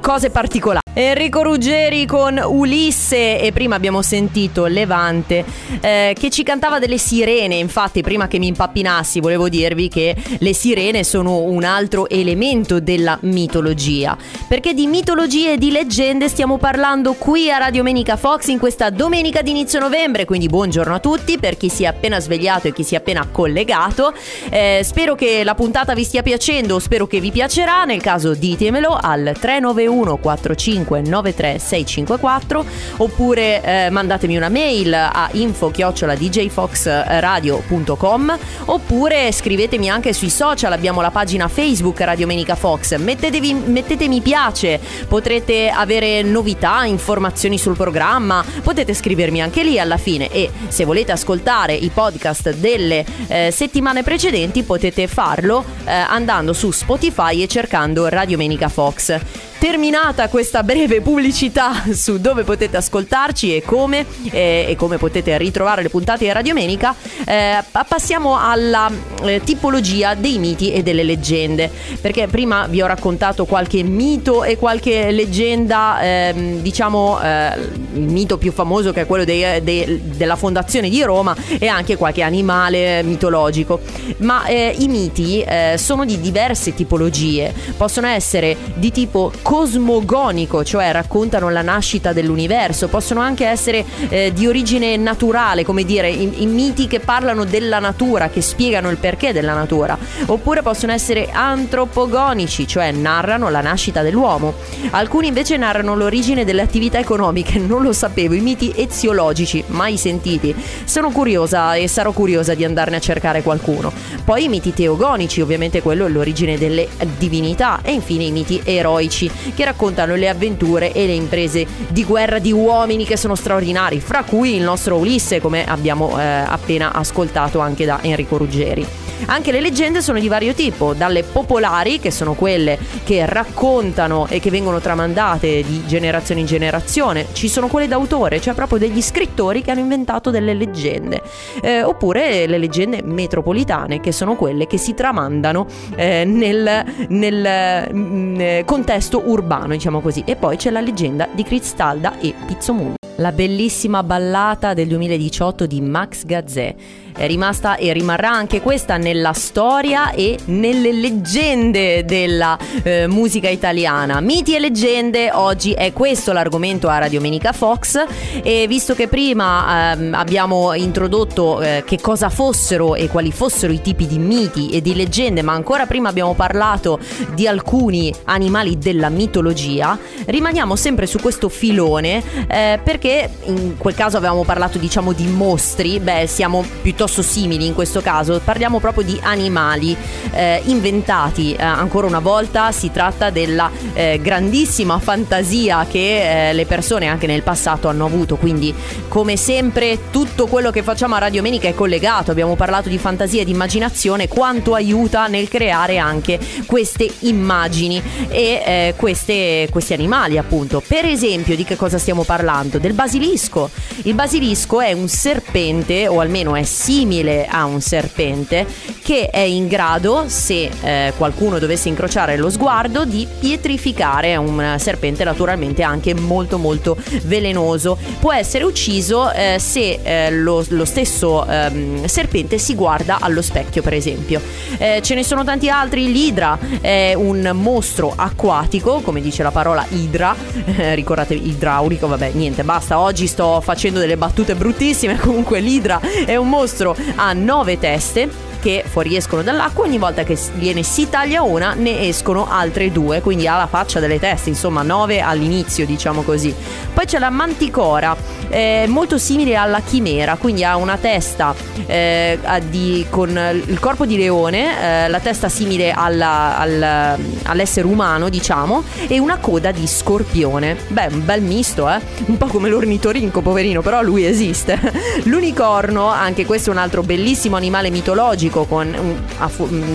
cose 0.00 0.30
particolari. 0.30 0.85
Enrico 0.98 1.42
Ruggeri 1.42 2.06
con 2.06 2.40
Ulisse 2.42 3.38
e 3.38 3.52
prima 3.52 3.74
abbiamo 3.74 4.00
sentito 4.00 4.64
Levante 4.64 5.44
eh, 5.82 6.16
che 6.18 6.30
ci 6.30 6.42
cantava 6.42 6.78
delle 6.78 6.96
sirene, 6.96 7.56
infatti 7.56 8.00
prima 8.00 8.28
che 8.28 8.38
mi 8.38 8.46
impappinassi 8.46 9.20
volevo 9.20 9.50
dirvi 9.50 9.90
che 9.90 10.16
le 10.38 10.54
sirene 10.54 11.04
sono 11.04 11.42
un 11.42 11.64
altro 11.64 12.08
elemento 12.08 12.80
della 12.80 13.18
mitologia, 13.24 14.16
perché 14.48 14.72
di 14.72 14.86
mitologie 14.86 15.52
e 15.52 15.58
di 15.58 15.70
leggende 15.70 16.30
stiamo 16.30 16.56
parlando 16.56 17.12
qui 17.12 17.50
a 17.50 17.58
Radio 17.58 17.82
Menica 17.82 18.16
Fox 18.16 18.46
in 18.46 18.58
questa 18.58 18.88
domenica 18.88 19.42
di 19.42 19.50
inizio 19.50 19.78
novembre, 19.80 20.24
quindi 20.24 20.46
buongiorno 20.46 20.94
a 20.94 20.98
tutti 20.98 21.36
per 21.36 21.58
chi 21.58 21.68
si 21.68 21.82
è 21.82 21.88
appena 21.88 22.20
svegliato 22.20 22.68
e 22.68 22.72
chi 22.72 22.84
si 22.84 22.94
è 22.94 22.96
appena 22.96 23.28
collegato, 23.30 24.14
eh, 24.48 24.80
spero 24.82 25.14
che 25.14 25.44
la 25.44 25.54
puntata 25.54 25.92
vi 25.92 26.04
stia 26.04 26.22
piacendo, 26.22 26.78
spero 26.78 27.06
che 27.06 27.20
vi 27.20 27.30
piacerà, 27.30 27.84
nel 27.84 28.00
caso 28.00 28.32
ditemelo 28.32 28.98
al 28.98 29.36
391 29.38 30.16
45 30.16 30.85
395 30.86 31.58
654 31.58 32.64
oppure 32.98 33.62
eh, 33.62 33.90
mandatemi 33.90 34.36
una 34.36 34.48
mail 34.48 34.94
a 34.94 35.28
info 35.32 35.70
djfoxradio.com 35.70 38.38
oppure 38.66 39.32
scrivetemi 39.32 39.90
anche 39.90 40.12
sui 40.12 40.30
social, 40.30 40.70
abbiamo 40.72 41.00
la 41.00 41.10
pagina 41.10 41.48
Facebook 41.48 42.00
Radio 42.00 42.26
Menica 42.26 42.54
Fox, 42.54 42.96
Mettetevi, 42.96 43.52
mettete 43.52 44.08
piace, 44.20 44.80
potrete 45.08 45.68
avere 45.68 46.22
novità, 46.22 46.84
informazioni 46.84 47.58
sul 47.58 47.76
programma, 47.76 48.44
potete 48.62 48.94
scrivermi 48.94 49.42
anche 49.42 49.62
lì 49.62 49.78
alla 49.78 49.96
fine 49.96 50.28
e 50.30 50.50
se 50.68 50.84
volete 50.84 51.12
ascoltare 51.12 51.74
i 51.74 51.90
podcast 51.92 52.54
delle 52.54 53.04
eh, 53.28 53.50
settimane 53.50 54.02
precedenti 54.02 54.62
potete 54.62 55.06
farlo 55.06 55.64
eh, 55.84 55.92
andando 55.92 56.52
su 56.52 56.70
Spotify 56.70 57.42
e 57.42 57.48
cercando 57.48 58.08
Radio 58.08 58.36
Menica 58.36 58.68
Fox. 58.68 59.55
Terminata 59.58 60.28
questa 60.28 60.62
breve 60.62 61.00
pubblicità 61.00 61.84
su 61.90 62.20
dove 62.20 62.44
potete 62.44 62.76
ascoltarci 62.76 63.56
e 63.56 63.62
come, 63.62 64.04
eh, 64.30 64.66
e 64.68 64.76
come 64.76 64.98
potete 64.98 65.38
ritrovare 65.38 65.82
le 65.82 65.88
puntate 65.88 66.24
di 66.24 66.32
Radio 66.32 66.52
Menica, 66.52 66.94
eh, 67.24 67.64
passiamo 67.88 68.38
alla 68.38 68.90
eh, 69.22 69.40
tipologia 69.42 70.14
dei 70.14 70.38
miti 70.38 70.72
e 70.72 70.82
delle 70.82 71.02
leggende. 71.02 71.70
Perché 72.00 72.26
prima 72.26 72.66
vi 72.66 72.82
ho 72.82 72.86
raccontato 72.86 73.46
qualche 73.46 73.82
mito 73.82 74.44
e 74.44 74.58
qualche 74.58 75.10
leggenda, 75.10 76.00
ehm, 76.02 76.60
diciamo 76.60 77.18
eh, 77.22 77.54
il 77.94 78.02
mito 78.02 78.36
più 78.36 78.52
famoso 78.52 78.92
che 78.92 79.00
è 79.00 79.06
quello 79.06 79.24
dei, 79.24 79.62
dei, 79.62 80.02
della 80.16 80.36
fondazione 80.36 80.90
di 80.90 81.02
Roma 81.02 81.34
e 81.58 81.66
anche 81.66 81.96
qualche 81.96 82.20
animale 82.22 83.02
mitologico. 83.02 83.80
Ma 84.18 84.44
eh, 84.46 84.74
i 84.78 84.86
miti 84.86 85.40
eh, 85.40 85.76
sono 85.78 86.04
di 86.04 86.20
diverse 86.20 86.74
tipologie, 86.74 87.54
possono 87.76 88.06
essere 88.06 88.54
di 88.74 88.92
tipo 88.92 89.32
cosmogonico, 89.46 90.64
cioè 90.64 90.90
raccontano 90.90 91.50
la 91.50 91.62
nascita 91.62 92.12
dell'universo, 92.12 92.88
possono 92.88 93.20
anche 93.20 93.46
essere 93.46 93.84
eh, 94.08 94.32
di 94.34 94.48
origine 94.48 94.96
naturale, 94.96 95.64
come 95.64 95.84
dire, 95.84 96.10
i, 96.10 96.42
i 96.42 96.46
miti 96.46 96.88
che 96.88 96.98
parlano 96.98 97.44
della 97.44 97.78
natura, 97.78 98.28
che 98.28 98.40
spiegano 98.40 98.90
il 98.90 98.96
perché 98.96 99.32
della 99.32 99.54
natura, 99.54 99.96
oppure 100.26 100.62
possono 100.62 100.90
essere 100.90 101.28
antropogonici, 101.30 102.66
cioè 102.66 102.90
narrano 102.90 103.48
la 103.48 103.60
nascita 103.60 104.02
dell'uomo. 104.02 104.52
Alcuni 104.90 105.28
invece 105.28 105.56
narrano 105.56 105.94
l'origine 105.94 106.44
delle 106.44 106.62
attività 106.62 106.98
economiche, 106.98 107.56
non 107.60 107.82
lo 107.82 107.92
sapevo, 107.92 108.34
i 108.34 108.40
miti 108.40 108.72
eziologici, 108.74 109.62
mai 109.68 109.96
sentiti. 109.96 110.52
Sono 110.82 111.10
curiosa 111.10 111.76
e 111.76 111.86
sarò 111.86 112.10
curiosa 112.10 112.54
di 112.54 112.64
andarne 112.64 112.96
a 112.96 113.00
cercare 113.00 113.42
qualcuno. 113.42 113.92
Poi 114.24 114.42
i 114.42 114.48
miti 114.48 114.74
teogonici, 114.74 115.40
ovviamente 115.40 115.82
quello 115.82 116.04
è 116.04 116.08
l'origine 116.08 116.58
delle 116.58 116.88
divinità 117.16 117.78
e 117.84 117.92
infine 117.92 118.24
i 118.24 118.32
miti 118.32 118.60
eroici 118.64 119.34
che 119.54 119.64
raccontano 119.64 120.14
le 120.14 120.28
avventure 120.28 120.92
e 120.92 121.06
le 121.06 121.14
imprese 121.14 121.66
di 121.88 122.04
guerra 122.04 122.38
di 122.38 122.52
uomini 122.52 123.04
che 123.04 123.16
sono 123.16 123.34
straordinari, 123.34 124.00
fra 124.00 124.22
cui 124.24 124.56
il 124.56 124.62
nostro 124.62 124.96
Ulisse, 124.96 125.40
come 125.40 125.64
abbiamo 125.64 126.18
eh, 126.18 126.22
appena 126.22 126.92
ascoltato 126.92 127.58
anche 127.58 127.84
da 127.84 128.00
Enrico 128.02 128.36
Ruggeri. 128.36 129.05
Anche 129.26 129.50
le 129.50 129.60
leggende 129.60 130.02
sono 130.02 130.20
di 130.20 130.28
vario 130.28 130.52
tipo, 130.52 130.94
dalle 130.94 131.22
popolari, 131.24 131.98
che 131.98 132.10
sono 132.10 132.34
quelle 132.34 132.78
che 133.02 133.24
raccontano 133.26 134.26
e 134.28 134.38
che 134.40 134.50
vengono 134.50 134.80
tramandate 134.80 135.64
di 135.64 135.84
generazione 135.86 136.40
in 136.40 136.46
generazione, 136.46 137.26
ci 137.32 137.48
sono 137.48 137.66
quelle 137.68 137.88
d'autore, 137.88 138.40
cioè 138.40 138.54
proprio 138.54 138.78
degli 138.78 139.00
scrittori 139.00 139.62
che 139.62 139.70
hanno 139.70 139.80
inventato 139.80 140.30
delle 140.30 140.54
leggende, 140.54 141.22
eh, 141.62 141.82
oppure 141.82 142.46
le 142.46 142.58
leggende 142.58 143.02
metropolitane, 143.02 144.00
che 144.00 144.12
sono 144.12 144.36
quelle 144.36 144.66
che 144.66 144.78
si 144.78 144.94
tramandano 144.94 145.66
eh, 145.96 146.24
nel, 146.24 146.84
nel 147.08 147.88
mh, 147.92 147.98
mm, 147.98 148.60
contesto 148.64 149.22
urbano, 149.24 149.68
diciamo 149.68 150.00
così. 150.00 150.22
E 150.24 150.36
poi 150.36 150.56
c'è 150.56 150.70
la 150.70 150.80
leggenda 150.80 151.26
di 151.32 151.42
Cristalda 151.42 152.18
e 152.18 152.34
Pizzomundo. 152.46 152.94
La 153.18 153.32
bellissima 153.32 154.02
ballata 154.02 154.74
del 154.74 154.88
2018 154.88 155.64
di 155.64 155.80
Max 155.80 156.24
Gazzè 156.26 156.74
è 157.16 157.26
rimasta 157.26 157.76
e 157.76 157.92
rimarrà 157.92 158.30
anche 158.30 158.60
questa 158.60 158.98
nella 158.98 159.32
storia 159.32 160.10
e 160.10 160.38
nelle 160.46 160.92
leggende 160.92 162.04
della 162.04 162.58
eh, 162.82 163.06
musica 163.06 163.48
italiana. 163.48 164.20
Miti 164.20 164.54
e 164.54 164.60
leggende, 164.60 165.30
oggi 165.32 165.72
è 165.72 165.92
questo 165.92 166.32
l'argomento 166.32 166.88
a 166.88 166.98
Radio 166.98 167.20
Menica 167.20 167.52
Fox 167.52 168.04
e 168.42 168.66
visto 168.68 168.94
che 168.94 169.08
prima 169.08 169.92
ehm, 169.92 170.12
abbiamo 170.14 170.74
introdotto 170.74 171.62
eh, 171.62 171.82
che 171.86 171.98
cosa 172.00 172.28
fossero 172.28 172.94
e 172.94 173.08
quali 173.08 173.32
fossero 173.32 173.72
i 173.72 173.80
tipi 173.80 174.06
di 174.06 174.18
miti 174.18 174.70
e 174.70 174.82
di 174.82 174.94
leggende, 174.94 175.40
ma 175.40 175.54
ancora 175.54 175.86
prima 175.86 176.10
abbiamo 176.10 176.34
parlato 176.34 176.98
di 177.34 177.48
alcuni 177.48 178.14
animali 178.24 178.78
della 178.78 179.08
mitologia, 179.08 179.98
rimaniamo 180.26 180.76
sempre 180.76 181.06
su 181.06 181.18
questo 181.18 181.48
filone 181.48 182.22
eh, 182.46 182.78
perché 182.82 183.30
in 183.44 183.76
quel 183.78 183.94
caso 183.94 184.18
avevamo 184.18 184.44
parlato 184.44 184.76
diciamo 184.76 185.12
di 185.12 185.26
mostri, 185.26 185.98
beh 185.98 186.26
siamo 186.26 186.64
piuttosto 186.82 187.04
piuttosto 187.06 187.22
simili 187.22 187.66
in 187.66 187.74
questo 187.74 188.00
caso, 188.00 188.40
parliamo 188.42 188.80
proprio 188.80 189.04
di 189.04 189.18
animali 189.22 189.96
eh, 190.32 190.60
inventati. 190.64 191.54
Eh, 191.54 191.62
ancora 191.62 192.06
una 192.06 192.18
volta 192.18 192.72
si 192.72 192.90
tratta 192.90 193.30
della 193.30 193.70
eh, 193.94 194.18
grandissima 194.20 194.98
fantasia 194.98 195.86
che 195.88 196.48
eh, 196.48 196.52
le 196.52 196.66
persone 196.66 197.06
anche 197.06 197.26
nel 197.26 197.42
passato 197.42 197.88
hanno 197.88 198.04
avuto, 198.04 198.36
quindi 198.36 198.74
come 199.08 199.36
sempre 199.36 200.10
tutto 200.10 200.46
quello 200.46 200.70
che 200.70 200.82
facciamo 200.82 201.14
a 201.14 201.18
Radio 201.18 201.42
Menica 201.42 201.68
è 201.68 201.74
collegato, 201.74 202.32
abbiamo 202.32 202.56
parlato 202.56 202.88
di 202.88 202.98
fantasia 202.98 203.42
e 203.42 203.44
di 203.44 203.52
immaginazione, 203.52 204.26
quanto 204.26 204.74
aiuta 204.74 205.28
nel 205.28 205.48
creare 205.48 205.98
anche 205.98 206.38
queste 206.66 207.08
immagini 207.20 208.02
e 208.28 208.62
eh, 208.64 208.94
queste, 208.96 209.68
questi 209.70 209.92
animali 209.92 210.38
appunto. 210.38 210.82
Per 210.86 211.04
esempio 211.04 211.54
di 211.54 211.64
che 211.64 211.76
cosa 211.76 211.98
stiamo 211.98 212.24
parlando? 212.24 212.78
Del 212.78 212.94
basilisco. 212.94 213.70
Il 214.02 214.14
basilisco 214.14 214.80
è 214.80 214.92
un 214.92 215.08
serpente 215.08 216.08
o 216.08 216.20
almeno 216.20 216.56
è 216.56 216.64
simile 216.64 216.95
simile 216.96 217.46
a 217.46 217.66
un 217.66 217.82
serpente 217.82 218.66
che 219.02 219.28
è 219.28 219.40
in 219.40 219.68
grado, 219.68 220.24
se 220.28 220.70
eh, 220.80 221.12
qualcuno 221.18 221.58
dovesse 221.58 221.90
incrociare 221.90 222.38
lo 222.38 222.48
sguardo, 222.48 223.04
di 223.04 223.28
pietrificare. 223.38 224.34
Un 224.36 224.76
serpente 224.78 225.22
naturalmente 225.22 225.82
anche 225.82 226.14
molto 226.14 226.56
molto 226.56 226.96
velenoso. 227.24 227.98
Può 228.18 228.32
essere 228.32 228.64
ucciso 228.64 229.30
eh, 229.30 229.58
se 229.60 230.00
eh, 230.02 230.30
lo, 230.30 230.64
lo, 230.68 230.84
stesso 230.86 231.46
ehm, 231.46 232.06
serpente 232.06 232.56
si 232.56 232.74
guarda 232.74 233.18
allo 233.20 233.42
specchio, 233.42 233.82
per 233.82 233.92
esempio. 233.92 234.40
Eh, 234.78 235.00
ce 235.02 235.14
ne 235.14 235.22
sono 235.22 235.44
tanti 235.44 235.68
altri. 235.68 236.10
L'idra 236.10 236.58
è 236.80 237.12
un 237.14 237.50
mostro 237.52 238.10
acquatico, 238.16 239.00
come 239.00 239.20
dice 239.20 239.42
la 239.42 239.50
parola 239.50 239.84
idra. 239.90 240.34
ricordate 240.94 241.34
idraulico, 241.34 242.06
vabbè, 242.06 242.30
niente, 242.32 242.64
basta. 242.64 242.98
Oggi 242.98 243.26
sto 243.26 243.60
facendo 243.60 243.98
delle 243.98 244.16
battute 244.16 244.54
bruttissime. 244.54 245.18
Comunque 245.20 245.60
l'idra 245.60 246.00
è 246.24 246.36
un 246.36 246.48
mostro 246.48 246.85
mostro 246.86 246.96
ha 247.16 247.32
nove 247.32 247.78
teste 247.78 248.45
che 248.66 248.82
fuoriescono 248.84 249.42
dall'acqua 249.42 249.84
ogni 249.84 249.96
volta 249.96 250.24
che 250.24 250.36
gliene 250.58 250.82
si 250.82 251.08
taglia 251.08 251.42
una 251.42 251.74
ne 251.74 252.08
escono 252.08 252.48
altre 252.50 252.90
due 252.90 253.20
quindi 253.20 253.46
ha 253.46 253.56
la 253.56 253.68
faccia 253.68 254.00
delle 254.00 254.18
teste 254.18 254.48
insomma 254.48 254.82
nove 254.82 255.20
all'inizio 255.20 255.86
diciamo 255.86 256.22
così. 256.22 256.52
Poi 256.92 257.04
c'è 257.04 257.20
la 257.20 257.30
manticora 257.30 258.16
eh, 258.48 258.86
molto 258.88 259.18
simile 259.18 259.54
alla 259.54 259.78
chimera 259.82 260.34
quindi 260.34 260.64
ha 260.64 260.74
una 260.74 260.96
testa 260.96 261.54
eh, 261.86 262.40
di, 262.68 263.06
con 263.08 263.38
il 263.68 263.78
corpo 263.78 264.04
di 264.04 264.16
leone 264.16 265.04
eh, 265.04 265.08
la 265.10 265.20
testa 265.20 265.48
simile 265.48 265.92
alla, 265.92 266.58
al, 266.58 267.18
all'essere 267.44 267.86
umano 267.86 268.28
diciamo 268.28 268.82
e 269.06 269.20
una 269.20 269.36
coda 269.36 269.70
di 269.70 269.86
scorpione. 269.86 270.76
Beh 270.88 271.06
un 271.12 271.24
bel 271.24 271.42
misto 271.42 271.88
eh. 271.88 272.00
Un 272.26 272.36
po' 272.36 272.46
come 272.46 272.68
l'ornitorinco 272.68 273.42
poverino 273.42 273.80
però 273.80 274.02
lui 274.02 274.24
esiste. 274.24 274.76
L'unicorno 275.24 276.08
anche 276.08 276.44
questo 276.44 276.70
è 276.70 276.72
un 276.72 276.80
altro 276.80 277.02
bellissimo 277.02 277.54
animale 277.54 277.90
mitologico 277.90 278.54
con, 278.64 278.94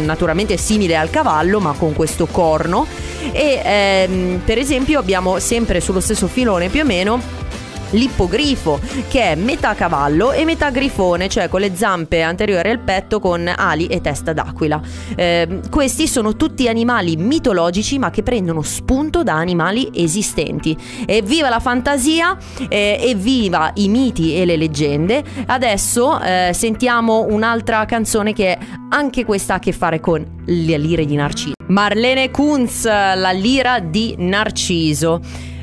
naturalmente 0.04 0.58
simile 0.58 0.96
al 0.96 1.10
cavallo 1.10 1.60
ma 1.60 1.74
con 1.78 1.94
questo 1.94 2.26
corno. 2.28 2.86
E 3.32 3.62
ehm, 3.64 4.42
per 4.44 4.58
esempio 4.58 5.00
abbiamo 5.00 5.40
sempre 5.40 5.80
sullo 5.80 6.00
stesso 6.00 6.28
filone 6.28 6.70
più 6.70 6.82
o 6.82 6.86
meno 6.86 7.41
l'ippogrifo, 7.92 8.80
che 9.08 9.32
è 9.32 9.36
metà 9.36 9.74
cavallo 9.74 10.32
e 10.32 10.46
metà 10.46 10.70
grifone, 10.70 11.30
cioè 11.30 11.48
con 11.48 11.62
le 11.62 11.76
zampe 11.76 12.22
anteriori 12.22 12.70
al 12.70 12.80
petto 12.80 13.20
con 13.20 13.52
ali 13.54 13.88
e 13.88 14.02
testa 14.02 14.34
d'aquila. 14.34 14.82
Eh, 15.16 15.60
questi 15.70 16.08
sono 16.08 16.36
tutti 16.36 16.68
animali 16.68 17.16
mitologici 17.16 17.98
ma 18.00 18.10
che 18.10 18.24
prendono 18.24 18.62
spunto 18.62 19.24
da 19.24 19.34
animali 19.34 19.90
esistenti. 19.94 20.76
Evviva 21.06 21.50
la 21.50 21.60
fantasia, 21.60 22.38
eh, 22.70 22.98
evviva 23.02 23.72
i 23.76 23.88
miti 23.88 24.36
e 24.36 24.46
le 24.46 24.58
leggende. 24.58 25.24
Adesso 25.46 26.22
eh, 26.22 26.52
sentiamo 26.54 27.26
un'altra 27.30 27.86
canzone 27.86 28.34
che 28.34 28.58
anche 28.90 29.26
questa 29.26 29.54
ha 29.54 29.58
a 29.58 29.60
che 29.60 29.72
fare 29.72 30.00
con 30.00 30.26
le 30.46 30.78
lire 30.78 31.06
di 31.06 31.16
Narciso. 31.16 31.54
Marlene 31.68 32.32
Kunz, 32.32 32.86
la 32.86 33.32
lira 33.32 33.80
di 33.80 34.16
Narciso 34.18 35.22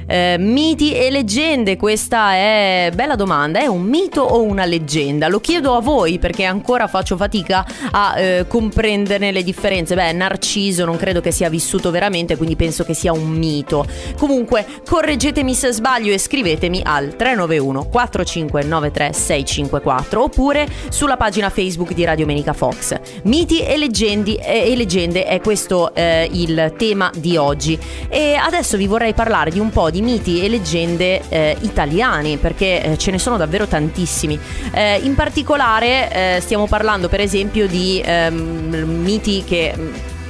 eh, 0.08 0.36
miti 0.38 0.94
e 0.94 1.10
leggende, 1.10 1.76
questa 1.76 2.32
è 2.32 2.90
bella 2.94 3.14
domanda, 3.14 3.60
è 3.60 3.66
un 3.66 3.82
mito 3.82 4.22
o 4.22 4.42
una 4.42 4.64
leggenda? 4.64 5.28
Lo 5.28 5.38
chiedo 5.38 5.74
a 5.74 5.80
voi 5.80 6.18
perché 6.18 6.44
ancora 6.44 6.86
faccio 6.86 7.16
fatica 7.18 7.66
a 7.90 8.18
eh, 8.18 8.46
comprenderne 8.48 9.30
le 9.32 9.42
differenze. 9.42 9.94
Beh, 9.94 10.12
Narciso 10.12 10.86
non 10.86 10.96
credo 10.96 11.20
che 11.20 11.30
sia 11.30 11.50
vissuto 11.50 11.90
veramente, 11.90 12.36
quindi 12.38 12.56
penso 12.56 12.84
che 12.84 12.94
sia 12.94 13.12
un 13.12 13.28
mito. 13.28 13.86
Comunque, 14.16 14.64
correggetemi 14.88 15.52
se 15.52 15.72
sbaglio 15.72 16.12
e 16.12 16.18
scrivetemi 16.18 16.80
al 16.82 17.14
391 17.14 17.84
4593 17.84 19.12
654 19.12 20.22
oppure 20.22 20.66
sulla 20.88 21.18
pagina 21.18 21.50
Facebook 21.50 21.92
di 21.92 22.04
Radio 22.04 22.24
Menica 22.24 22.54
Fox. 22.54 22.98
Miti 23.24 23.60
e, 23.60 23.76
leggendi, 23.76 24.36
e, 24.36 24.72
e 24.72 24.74
leggende 24.76 25.24
è 25.24 25.38
questo 25.40 25.94
eh, 25.94 26.26
il 26.32 26.72
tema 26.78 27.10
di 27.14 27.36
oggi. 27.36 27.78
E 28.08 28.34
adesso 28.34 28.78
vi 28.78 28.86
vorrei 28.86 29.12
parlare 29.12 29.50
di 29.50 29.58
un 29.58 29.68
po' 29.68 29.90
di 29.90 29.97
di 29.98 30.02
miti 30.02 30.44
e 30.44 30.48
leggende 30.48 31.22
eh, 31.28 31.56
italiani, 31.60 32.36
perché 32.36 32.82
eh, 32.82 32.98
ce 32.98 33.10
ne 33.10 33.18
sono 33.18 33.36
davvero 33.36 33.66
tantissimi. 33.66 34.38
Eh, 34.72 35.00
in 35.02 35.14
particolare 35.14 36.36
eh, 36.36 36.40
stiamo 36.40 36.66
parlando 36.66 37.08
per 37.08 37.20
esempio 37.20 37.66
di 37.66 38.00
ehm, 38.04 39.00
miti 39.02 39.42
che 39.44 39.74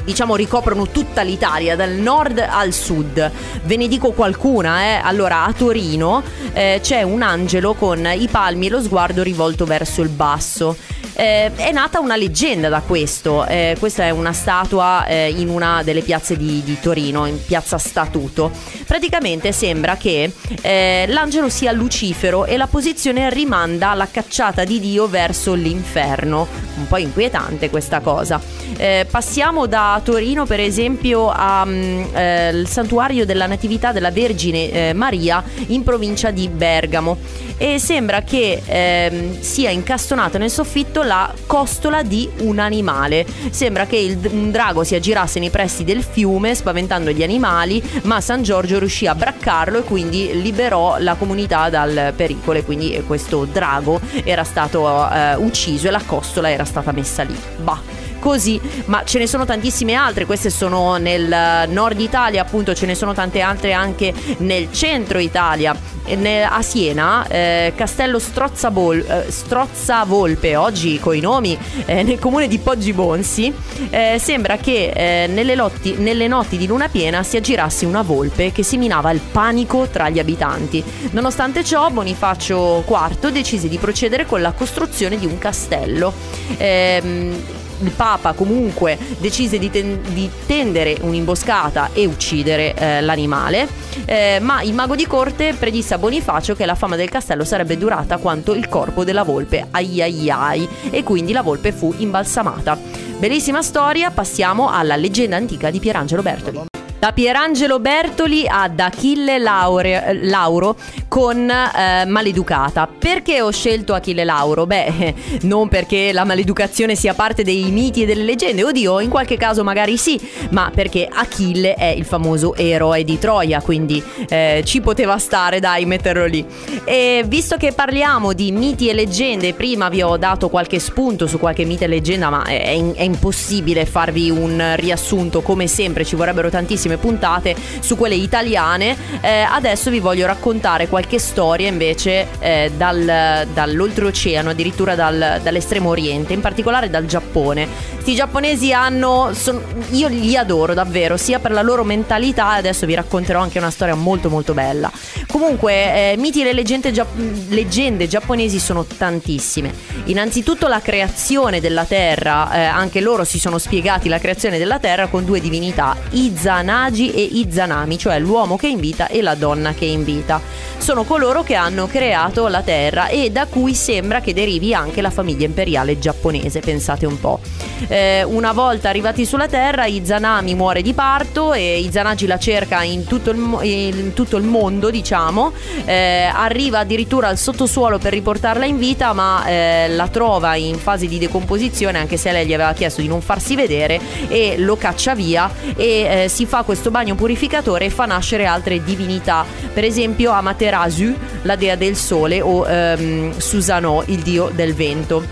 diciamo 0.04 0.36
ricoprono 0.36 0.88
tutta 0.88 1.20
l'Italia, 1.20 1.76
dal 1.76 1.90
nord 1.90 2.38
al 2.38 2.72
sud. 2.72 3.30
Ve 3.64 3.76
ne 3.76 3.88
dico 3.88 4.12
qualcuna, 4.12 4.84
eh. 4.84 5.00
Allora, 5.02 5.44
a 5.44 5.52
Torino 5.52 6.22
eh, 6.54 6.78
c'è 6.82 7.02
un 7.02 7.20
angelo 7.20 7.74
con 7.74 8.08
i 8.16 8.26
palmi 8.26 8.68
e 8.68 8.70
lo 8.70 8.80
sguardo 8.80 9.22
rivolto 9.22 9.66
verso 9.66 10.00
il 10.00 10.08
basso. 10.08 10.76
Eh, 11.20 11.52
è 11.56 11.72
nata 11.72 11.98
una 11.98 12.14
leggenda 12.14 12.68
da 12.68 12.80
questo. 12.80 13.44
Eh, 13.44 13.74
questa 13.80 14.04
è 14.04 14.10
una 14.10 14.32
statua 14.32 15.04
eh, 15.04 15.34
in 15.36 15.48
una 15.48 15.82
delle 15.82 16.02
piazze 16.02 16.36
di, 16.36 16.62
di, 16.62 16.78
Torino, 16.80 17.26
in 17.26 17.44
piazza 17.44 17.76
Statuto. 17.76 18.52
Praticamente 18.86 19.50
sembra 19.50 19.96
che 19.96 20.30
eh, 20.62 21.06
l'angelo 21.08 21.48
sia 21.48 21.72
Lucifero 21.72 22.44
e 22.44 22.56
la 22.56 22.68
posizione 22.68 23.30
rimanda 23.30 23.90
alla 23.90 24.06
cacciata 24.08 24.62
di 24.62 24.78
Dio 24.78 25.08
verso 25.08 25.54
l'inferno. 25.54 26.46
Un 26.76 26.86
po' 26.86 26.98
inquietante 26.98 27.68
questa 27.68 27.98
cosa. 27.98 28.40
Eh, 28.76 29.04
passiamo 29.10 29.66
da 29.66 30.00
Torino, 30.04 30.46
per 30.46 30.60
esempio, 30.60 31.32
al 31.34 31.68
eh, 31.68 32.62
santuario 32.64 33.26
della 33.26 33.46
Natività 33.46 33.90
della 33.90 34.12
Vergine 34.12 34.94
Maria 34.94 35.42
in 35.66 35.82
provincia 35.82 36.30
di 36.30 36.46
Bergamo. 36.46 37.18
E 37.56 37.80
sembra 37.80 38.22
che 38.22 38.62
ehm, 38.64 39.40
sia 39.40 39.70
incastonata 39.70 40.38
nel 40.38 40.48
soffitto 40.48 41.02
la 41.08 41.34
costola 41.46 42.02
di 42.04 42.28
un 42.40 42.60
animale. 42.60 43.26
Sembra 43.50 43.86
che 43.86 43.96
il, 43.96 44.18
un 44.30 44.52
drago 44.52 44.84
si 44.84 44.94
aggirasse 44.94 45.40
nei 45.40 45.50
pressi 45.50 45.82
del 45.82 46.04
fiume, 46.04 46.54
spaventando 46.54 47.10
gli 47.10 47.24
animali, 47.24 47.82
ma 48.02 48.20
San 48.20 48.42
Giorgio 48.42 48.78
riuscì 48.78 49.06
a 49.06 49.16
braccarlo 49.16 49.78
e 49.78 49.82
quindi 49.82 50.40
liberò 50.40 50.98
la 50.98 51.14
comunità 51.14 51.68
dal 51.70 52.12
pericolo. 52.14 52.58
E 52.58 52.64
quindi 52.64 53.02
questo 53.06 53.44
drago 53.46 54.00
era 54.22 54.44
stato 54.44 54.86
eh, 55.10 55.34
ucciso 55.36 55.88
e 55.88 55.90
la 55.90 56.02
costola 56.04 56.50
era 56.50 56.64
stata 56.64 56.92
messa 56.92 57.22
lì. 57.24 57.36
Bah 57.56 57.97
così, 58.28 58.60
ma 58.84 59.04
ce 59.04 59.18
ne 59.18 59.26
sono 59.26 59.46
tantissime 59.46 59.94
altre, 59.94 60.26
queste 60.26 60.50
sono 60.50 60.96
nel 60.98 61.66
nord 61.70 61.98
Italia, 61.98 62.42
appunto 62.42 62.74
ce 62.74 62.84
ne 62.84 62.94
sono 62.94 63.14
tante 63.14 63.40
altre 63.40 63.72
anche 63.72 64.12
nel 64.38 64.70
centro 64.70 65.18
Italia. 65.18 65.96
A 66.10 66.62
Siena, 66.62 67.26
eh, 67.28 67.74
Castello 67.76 68.18
Strozzabol, 68.18 68.98
eh, 68.98 69.30
Strozzavolpe, 69.30 70.56
oggi 70.56 70.98
con 70.98 71.14
i 71.14 71.20
nomi, 71.20 71.58
eh, 71.84 72.02
nel 72.02 72.18
comune 72.18 72.48
di 72.48 72.58
Poggi 72.58 72.94
Bonsi, 72.94 73.52
eh, 73.90 74.16
sembra 74.18 74.56
che 74.56 74.90
eh, 74.94 75.26
nelle, 75.26 75.54
lotti, 75.54 75.96
nelle 75.98 76.26
notti 76.26 76.56
di 76.56 76.66
luna 76.66 76.88
piena 76.88 77.22
si 77.22 77.36
aggirasse 77.36 77.84
una 77.84 78.00
volpe 78.00 78.52
che 78.52 78.62
seminava 78.62 79.10
il 79.10 79.20
panico 79.20 79.86
tra 79.90 80.08
gli 80.08 80.18
abitanti. 80.18 80.82
Nonostante 81.10 81.62
ciò, 81.62 81.90
Bonifacio 81.90 82.84
IV 82.88 83.28
decise 83.28 83.68
di 83.68 83.76
procedere 83.76 84.24
con 84.24 84.40
la 84.40 84.52
costruzione 84.52 85.18
di 85.18 85.26
un 85.26 85.36
castello. 85.36 86.14
Ehm, 86.56 87.57
il 87.80 87.90
Papa 87.90 88.32
comunque 88.32 88.98
decise 89.18 89.58
di, 89.58 89.70
ten- 89.70 90.00
di 90.08 90.30
tendere 90.46 90.96
un'imboscata 91.00 91.90
e 91.92 92.06
uccidere 92.06 92.74
eh, 92.74 93.00
l'animale, 93.00 93.68
eh, 94.04 94.38
ma 94.40 94.62
il 94.62 94.74
mago 94.74 94.94
di 94.94 95.06
corte 95.06 95.54
predisse 95.54 95.94
a 95.94 95.98
Bonifacio 95.98 96.54
che 96.54 96.66
la 96.66 96.74
fama 96.74 96.96
del 96.96 97.08
castello 97.08 97.44
sarebbe 97.44 97.76
durata 97.76 98.18
quanto 98.18 98.54
il 98.54 98.68
corpo 98.68 99.04
della 99.04 99.22
volpe, 99.22 99.66
ai 99.70 100.00
ai 100.02 100.30
ai, 100.30 100.68
e 100.90 101.02
quindi 101.02 101.32
la 101.32 101.42
volpe 101.42 101.72
fu 101.72 101.94
imbalsamata. 101.96 102.78
Bellissima 103.18 103.62
storia, 103.62 104.10
passiamo 104.10 104.70
alla 104.70 104.96
leggenda 104.96 105.36
antica 105.36 105.70
di 105.70 105.80
Pierangelo 105.80 106.22
Bertoli. 106.22 106.67
Da 106.98 107.12
Pierangelo 107.12 107.78
Bertoli 107.78 108.44
ad 108.48 108.80
Achille 108.80 109.38
Laure, 109.38 110.18
Lauro 110.22 110.74
con 111.06 111.48
eh, 111.48 112.04
Maleducata. 112.04 112.88
Perché 112.88 113.40
ho 113.40 113.52
scelto 113.52 113.94
Achille 113.94 114.24
Lauro? 114.24 114.66
Beh, 114.66 115.14
non 115.42 115.68
perché 115.68 116.12
la 116.12 116.24
maleducazione 116.24 116.96
sia 116.96 117.14
parte 117.14 117.44
dei 117.44 117.70
miti 117.70 118.02
e 118.02 118.06
delle 118.06 118.24
leggende, 118.24 118.64
oddio, 118.64 118.98
in 118.98 119.10
qualche 119.10 119.36
caso 119.36 119.62
magari 119.62 119.96
sì, 119.96 120.20
ma 120.50 120.72
perché 120.74 121.08
Achille 121.08 121.74
è 121.74 121.86
il 121.86 122.04
famoso 122.04 122.56
eroe 122.56 123.04
di 123.04 123.16
Troia, 123.16 123.60
quindi 123.60 124.02
eh, 124.28 124.62
ci 124.64 124.80
poteva 124.80 125.18
stare, 125.18 125.60
dai, 125.60 125.84
metterlo 125.86 126.26
lì. 126.26 126.44
E 126.84 127.22
visto 127.28 127.56
che 127.56 127.70
parliamo 127.70 128.32
di 128.32 128.50
miti 128.50 128.88
e 128.88 128.92
leggende, 128.92 129.54
prima 129.54 129.88
vi 129.88 130.02
ho 130.02 130.16
dato 130.16 130.48
qualche 130.48 130.80
spunto 130.80 131.28
su 131.28 131.38
qualche 131.38 131.64
mito 131.64 131.84
e 131.84 131.86
leggenda, 131.86 132.28
ma 132.28 132.42
è, 132.42 132.92
è 132.94 133.02
impossibile 133.02 133.86
farvi 133.86 134.30
un 134.30 134.74
riassunto, 134.74 135.42
come 135.42 135.68
sempre 135.68 136.04
ci 136.04 136.16
vorrebbero 136.16 136.50
tantissimi 136.50 136.86
tantissime 136.88 136.96
puntate 136.96 137.54
su 137.80 137.96
quelle 137.96 138.14
italiane. 138.14 138.96
Eh, 139.20 139.40
adesso 139.42 139.90
vi 139.90 140.00
voglio 140.00 140.26
raccontare 140.26 140.88
qualche 140.88 141.18
storia 141.18 141.68
invece 141.68 142.28
eh, 142.38 142.70
dal, 142.74 143.46
dall'oltreoceano, 143.52 144.50
addirittura 144.50 144.94
dal, 144.94 145.40
dall'estremo 145.42 145.90
oriente, 145.90 146.32
in 146.32 146.40
particolare 146.40 146.88
dal 146.88 147.04
Giappone. 147.04 147.68
Questi 147.94 148.14
giapponesi 148.14 148.72
hanno. 148.72 149.32
Son, 149.34 149.60
io 149.90 150.08
li 150.08 150.34
adoro 150.36 150.72
davvero, 150.72 151.18
sia 151.18 151.38
per 151.38 151.50
la 151.50 151.62
loro 151.62 151.84
mentalità, 151.84 152.48
adesso 152.52 152.86
vi 152.86 152.94
racconterò 152.94 153.40
anche 153.40 153.58
una 153.58 153.70
storia 153.70 153.94
molto 153.94 154.30
molto 154.30 154.54
bella. 154.54 154.90
Comunque, 155.26 156.12
eh, 156.12 156.16
miti 156.16 156.42
e 156.42 156.52
leggende, 156.54 156.90
gia- 156.90 157.06
leggende 157.48 158.08
giapponesi 158.08 158.58
sono 158.58 158.84
tantissime. 158.84 159.72
Innanzitutto 160.04 160.68
la 160.68 160.80
creazione 160.80 161.60
della 161.60 161.84
Terra, 161.84 162.50
eh, 162.52 162.64
anche 162.64 163.00
loro 163.00 163.24
si 163.24 163.38
sono 163.38 163.58
spiegati 163.58 164.08
la 164.08 164.18
creazione 164.18 164.56
della 164.56 164.78
Terra 164.78 165.08
con 165.08 165.24
due 165.24 165.40
divinità, 165.40 165.96
Izana 166.10 166.77
Nagi 166.78 167.10
e 167.10 167.22
Izanami, 167.22 167.98
cioè 167.98 168.20
l'uomo 168.20 168.56
che 168.56 168.68
invita 168.68 169.08
e 169.08 169.20
la 169.20 169.34
donna 169.34 169.74
che 169.74 169.84
invita. 169.84 170.40
Sono 170.78 171.02
coloro 171.02 171.42
che 171.42 171.56
hanno 171.56 171.88
creato 171.88 172.46
la 172.46 172.62
Terra 172.62 173.08
e 173.08 173.30
da 173.30 173.46
cui 173.46 173.74
sembra 173.74 174.20
che 174.20 174.32
derivi 174.32 174.72
anche 174.72 175.00
la 175.00 175.10
famiglia 175.10 175.44
imperiale 175.44 175.98
giapponese, 175.98 176.60
pensate 176.60 177.04
un 177.04 177.18
po'. 177.18 177.40
Eh, 177.88 178.22
una 178.22 178.52
volta 178.52 178.88
arrivati 178.88 179.26
sulla 179.26 179.48
Terra, 179.48 179.86
Izanami 179.86 180.54
muore 180.54 180.82
di 180.82 180.92
parto 180.92 181.52
e 181.52 181.80
Izanagi 181.80 182.26
la 182.26 182.38
cerca 182.38 182.84
in 182.84 183.06
tutto 183.06 183.30
il, 183.30 183.38
in 183.62 184.12
tutto 184.14 184.36
il 184.36 184.44
mondo, 184.44 184.90
diciamo. 184.90 185.52
Eh, 185.84 186.30
arriva 186.32 186.78
addirittura 186.78 187.26
al 187.26 187.38
sottosuolo 187.38 187.98
per 187.98 188.12
riportarla 188.12 188.64
in 188.66 188.78
vita, 188.78 189.12
ma 189.12 189.44
eh, 189.46 189.88
la 189.88 190.06
trova 190.06 190.54
in 190.54 190.78
fase 190.78 191.08
di 191.08 191.18
decomposizione, 191.18 191.98
anche 191.98 192.16
se 192.16 192.30
lei 192.30 192.46
gli 192.46 192.54
aveva 192.54 192.72
chiesto 192.72 193.00
di 193.00 193.08
non 193.08 193.20
farsi 193.20 193.56
vedere, 193.56 194.00
e 194.28 194.54
lo 194.58 194.76
caccia 194.76 195.16
via 195.16 195.50
e 195.74 196.22
eh, 196.24 196.28
si 196.28 196.46
fa 196.46 196.66
questo 196.68 196.90
bagno 196.90 197.14
purificatore 197.14 197.86
e 197.86 197.90
fa 197.90 198.04
nascere 198.04 198.44
altre 198.44 198.84
divinità, 198.84 199.42
per 199.72 199.84
esempio 199.84 200.32
Amaterasu, 200.32 201.14
la 201.44 201.56
dea 201.56 201.76
del 201.76 201.96
sole, 201.96 202.42
o 202.42 202.68
ehm, 202.68 203.38
Susanoo, 203.38 204.02
il 204.08 204.18
dio 204.18 204.50
del 204.54 204.74
vento. 204.74 205.24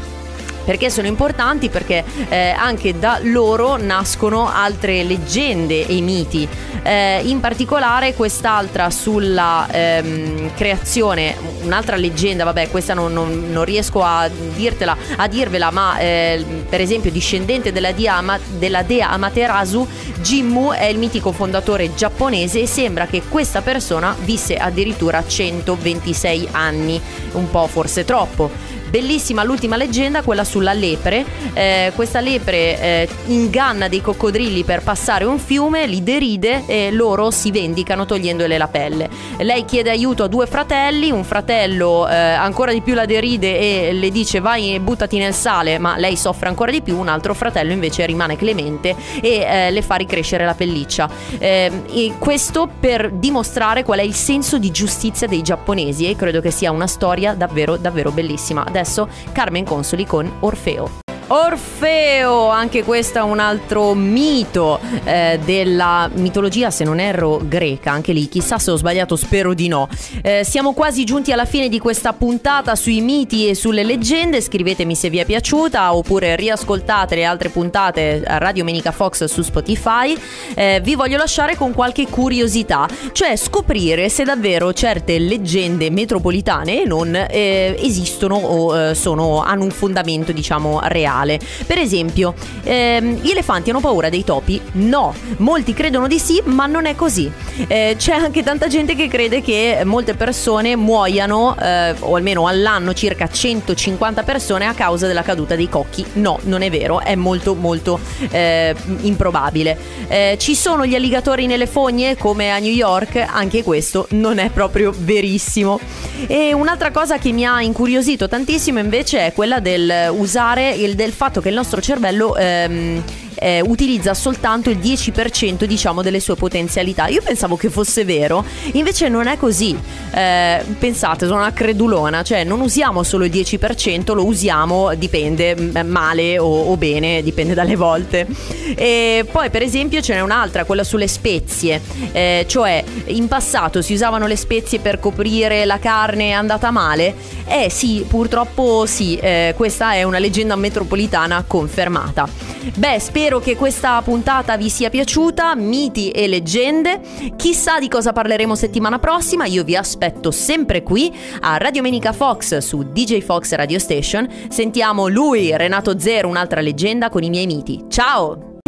Perché 0.66 0.90
sono 0.90 1.07
importanti? 1.07 1.68
Perché 1.68 2.02
eh, 2.29 2.48
anche 2.50 2.98
da 2.98 3.20
loro 3.22 3.76
nascono 3.76 4.50
altre 4.52 5.05
leggende 5.05 5.87
e 5.87 6.00
miti. 6.00 6.46
Eh, 6.83 7.20
in 7.24 7.38
particolare 7.38 8.14
quest'altra 8.14 8.90
sulla 8.90 9.68
ehm, 9.70 10.55
creazione, 10.57 11.37
un'altra 11.62 11.94
leggenda, 11.94 12.42
vabbè 12.42 12.68
questa 12.68 12.94
non, 12.94 13.12
non, 13.12 13.46
non 13.52 13.64
riesco 13.64 14.02
a 14.02 14.29
dirtela, 14.29 14.96
a 15.16 15.29
dirvela, 15.29 15.70
ma 15.70 15.98
eh, 15.98 16.44
per 16.68 16.81
esempio 16.81 17.12
discendente 17.12 17.70
della 17.70 17.92
dea, 17.92 18.20
della 18.59 18.83
dea 18.83 19.11
Amaterasu, 19.11 19.87
Jimmu 20.20 20.72
è 20.72 20.87
il 20.87 20.98
mitico 20.98 21.31
fondatore 21.31 21.94
giapponese 21.94 22.61
e 22.61 22.66
sembra 22.66 23.07
che 23.07 23.22
questa 23.29 23.62
persona 23.62 24.16
visse 24.24 24.57
addirittura 24.57 25.22
126 25.24 26.48
anni, 26.50 27.00
un 27.33 27.48
po' 27.50 27.68
forse 27.68 28.05
troppo. 28.05 28.74
Bellissima 28.88 29.42
l'ultima 29.42 29.77
leggenda, 29.77 30.22
quella 30.22 30.44
sulla 30.44 30.72
lepre. 30.72 31.25
Eh, 31.55 31.92
questa 31.94 32.20
lepre 32.20 32.81
eh, 32.81 33.09
inganna 33.27 33.88
dei 33.88 34.01
coccodrilli 34.01 34.64
per 34.64 34.83
passare 34.83 35.25
un 35.25 35.38
fiume, 35.38 35.87
li 35.87 36.03
deride 36.03 36.62
e 36.66 36.90
loro 36.92 37.31
si 37.31 37.51
vendicano 37.51 38.07
togliendole 38.07 38.57
la 38.57 38.68
pelle. 38.68 39.09
Lei 39.38 39.64
chiede 39.64 39.90
aiuto 39.90 40.25
a 40.25 40.29
due 40.29 40.46
fratelli, 40.46 41.11
un 41.11 41.25
fratello 41.25 42.09
eh, 42.09 42.14
ancora 42.14 42.72
di 42.72 42.81
più 42.81 42.94
la 42.94 43.07
deride 43.07 43.59
e 43.59 43.92
le 43.92 44.11
dice 44.11 44.40
vai 44.40 44.75
e 44.75 44.81
buttati 44.81 45.18
nel 45.18 45.35
sale, 45.35 45.79
ma 45.79 45.96
lei 45.96 46.16
soffre 46.16 46.49
ancora 46.49 46.70
di 46.70 46.81
più, 46.81 46.99
un 46.99 47.09
altro 47.09 47.35
fratello 47.35 47.72
invece 47.72 48.07
rimane 48.07 48.37
clemente 48.37 48.94
e 49.20 49.40
eh, 49.40 49.70
le 49.70 49.83
fa 49.83 49.96
ricrescere 49.96 50.44
la 50.44 50.55
pelliccia. 50.55 51.09
Eh, 51.38 52.14
questo 52.18 52.68
per 52.79 53.11
dimostrare 53.12 53.83
qual 53.83 53.99
è 53.99 54.03
il 54.03 54.14
senso 54.14 54.59
di 54.59 54.70
giustizia 54.70 55.27
dei 55.27 55.42
giapponesi 55.42 56.09
e 56.09 56.16
credo 56.16 56.40
che 56.40 56.51
sia 56.51 56.70
una 56.70 56.87
storia 56.87 57.35
davvero 57.35 57.77
davvero 57.77 58.11
bellissima 58.11 58.64
adesso 58.76 59.08
Carmen 59.32 59.64
Consoli 59.64 60.04
con 60.04 60.30
Orfeo. 60.40 61.06
Orfeo, 61.28 62.50
anche 62.50 62.84
questo 62.84 63.18
è 63.18 63.22
un 63.22 63.40
altro 63.40 63.94
mito 63.94 64.78
eh, 65.02 65.40
della 65.44 66.08
mitologia, 66.14 66.70
se 66.70 66.84
non 66.84 67.00
erro, 67.00 67.40
greca, 67.42 67.90
anche 67.90 68.12
lì, 68.12 68.28
chissà 68.28 68.60
se 68.60 68.70
ho 68.70 68.76
sbagliato, 68.76 69.16
spero 69.16 69.52
di 69.52 69.66
no. 69.66 69.88
Eh, 70.22 70.44
siamo 70.44 70.72
quasi 70.72 71.02
giunti 71.04 71.32
alla 71.32 71.44
fine 71.44 71.68
di 71.68 71.80
questa 71.80 72.12
puntata 72.12 72.76
sui 72.76 73.00
miti 73.00 73.48
e 73.48 73.56
sulle 73.56 73.82
leggende, 73.82 74.40
scrivetemi 74.40 74.94
se 74.94 75.10
vi 75.10 75.18
è 75.18 75.24
piaciuta 75.24 75.96
oppure 75.96 76.36
riascoltate 76.36 77.16
le 77.16 77.24
altre 77.24 77.48
puntate 77.48 78.22
a 78.24 78.38
Radio 78.38 78.62
Menica 78.62 78.92
Fox 78.92 79.24
su 79.24 79.42
Spotify. 79.42 80.16
Eh, 80.54 80.80
vi 80.80 80.94
voglio 80.94 81.16
lasciare 81.16 81.56
con 81.56 81.72
qualche 81.72 82.06
curiosità, 82.06 82.88
cioè 83.10 83.34
scoprire 83.34 84.08
se 84.10 84.22
davvero 84.22 84.72
certe 84.72 85.18
leggende 85.18 85.90
metropolitane 85.90 86.84
non 86.84 87.16
eh, 87.16 87.76
esistono 87.80 88.36
o 88.36 88.78
eh, 88.78 88.94
sono, 88.94 89.42
hanno 89.42 89.64
un 89.64 89.70
fondamento, 89.70 90.30
diciamo, 90.30 90.78
reale 90.84 91.14
reale. 91.16 91.38
Per 91.66 91.79
esempio, 91.79 92.35
ehm, 92.62 93.20
gli 93.20 93.31
elefanti 93.31 93.70
hanno 93.70 93.81
paura 93.81 94.09
dei 94.09 94.24
topi? 94.24 94.61
No, 94.72 95.14
molti 95.38 95.72
credono 95.72 96.07
di 96.07 96.18
sì, 96.18 96.40
ma 96.44 96.66
non 96.66 96.87
è 96.87 96.94
così. 96.94 97.31
Eh, 97.66 97.96
c'è 97.98 98.12
anche 98.12 98.42
tanta 98.42 98.68
gente 98.68 98.94
che 98.94 99.09
crede 99.09 99.40
che 99.40 99.83
molte 99.85 100.14
persone 100.14 100.76
muoiano, 100.76 101.57
eh, 101.59 101.94
o 102.00 102.16
almeno 102.16 102.46
all'anno 102.46 102.92
circa 102.92 103.29
150 103.29 104.22
persone 104.22 104.66
a 104.66 104.74
causa 104.74 105.07
della 105.07 105.22
caduta 105.22 105.57
dei 105.57 105.68
cocchi. 105.68 106.05
No, 106.14 106.38
non 106.42 106.62
è 106.62 106.70
vero, 106.70 107.00
è 107.00 107.14
molto 107.14 107.55
molto 107.55 107.98
eh, 108.31 108.74
improbabile. 109.00 109.79
Eh, 110.09 110.37
ci 110.38 110.55
sono 110.55 110.87
gli 110.87 110.94
alligatori 110.94 111.46
nelle 111.46 111.66
fogne 111.66 112.16
come 112.16 112.50
a 112.50 112.59
New 112.59 112.72
York? 112.72 113.24
Anche 113.26 113.62
questo 113.62 114.07
non 114.11 114.38
è 114.38 114.50
proprio 114.50 114.92
verissimo. 114.96 115.81
E 116.26 116.52
un'altra 116.52 116.90
cosa 116.90 117.18
che 117.18 117.33
mi 117.33 117.44
ha 117.44 117.61
incuriosito 117.61 118.29
tantissimo 118.29 118.79
invece 118.79 119.26
è 119.26 119.33
quella 119.33 119.61
del 119.61 120.11
usare 120.11 120.70
il 120.74 120.94
del 121.07 121.14
fatto 121.14 121.40
che 121.40 121.51
il 121.51 121.55
nostro 121.55 121.81
cervello 121.81 122.37
ehm, 122.37 123.03
eh, 123.38 123.61
utilizza 123.61 124.14
soltanto 124.14 124.70
il 124.70 124.79
10% 124.79 125.64
diciamo 125.64 126.03
delle 126.03 126.20
sue 126.20 126.37
potenzialità. 126.37 127.07
Io 127.09 127.22
pensavo 127.22 127.57
che 127.57 127.70
fosse 127.70 128.05
vero, 128.05 128.44
invece 128.72 129.09
non 129.09 129.27
è 129.27 129.37
così. 129.37 129.77
Eh, 130.12 130.64
pensate, 130.79 131.27
sono 131.27 131.40
una 131.40 131.53
credulona, 131.53 132.22
cioè 132.22 132.44
non 132.44 132.61
usiamo 132.61 133.03
solo 133.03 133.25
il 133.25 133.31
10%, 133.31 134.14
lo 134.14 134.25
usiamo, 134.25 134.94
dipende, 134.94 135.55
male 135.85 136.38
o, 136.38 136.70
o 136.70 136.77
bene, 136.77 137.22
dipende 137.22 137.55
dalle 137.55 137.77
volte. 137.77 138.27
E 138.75 139.27
poi 139.31 139.51
per 139.51 139.62
esempio 139.62 140.01
ce 140.01 140.14
n'è 140.14 140.20
un'altra, 140.20 140.64
quella 140.64 140.85
sulle 140.85 141.09
spezie, 141.09 141.81
eh, 142.12 142.44
cioè 142.49 142.83
in 143.07 143.29
passato 143.29 143.83
si 143.83 143.92
usavano 143.92 144.27
le 144.27 144.37
spezie 144.37 144.79
per 144.81 144.99
coprire 144.99 145.64
la 145.64 145.79
carne, 145.79 146.33
andata 146.33 146.70
male? 146.70 147.14
Eh 147.46 147.70
sì, 147.70 148.05
purtroppo 148.09 148.87
sì, 148.87 149.16
eh, 149.16 149.55
questa 149.57 149.94
è 149.94 150.03
una 150.03 150.18
leggenda 150.18 150.57
metropolitana 150.57 151.44
confermata. 151.46 152.29
Beh, 152.75 152.99
spero 153.26 153.40
che 153.40 153.56
questa 153.56 154.00
puntata 154.02 154.56
vi 154.56 154.70
sia 154.70 154.88
piaciuta, 154.88 155.56
miti 155.56 156.12
e 156.12 156.28
leggende. 156.28 157.00
Chissà 157.34 157.80
di 157.80 157.88
cosa 157.88 158.12
parleremo 158.12 158.54
settimana 158.54 159.00
prossima, 159.00 159.46
io 159.46 159.64
vi 159.64 159.74
aspetto 159.74 160.30
sempre 160.30 160.84
qui 160.84 161.12
a 161.40 161.56
Radio 161.56 161.82
Menica 161.82 162.12
Fox 162.12 162.58
su 162.58 162.84
DJ 162.84 163.22
Fox 163.22 163.52
Radio 163.54 163.80
Station. 163.80 164.28
Sentiamo 164.48 165.08
lui, 165.08 165.56
Renato 165.56 165.98
Zero, 165.98 166.28
un'altra 166.28 166.60
leggenda 166.60 167.08
con 167.08 167.24
i 167.24 167.28
miei 167.28 167.46
miti. 167.46 167.86
Ciao! 167.88 168.60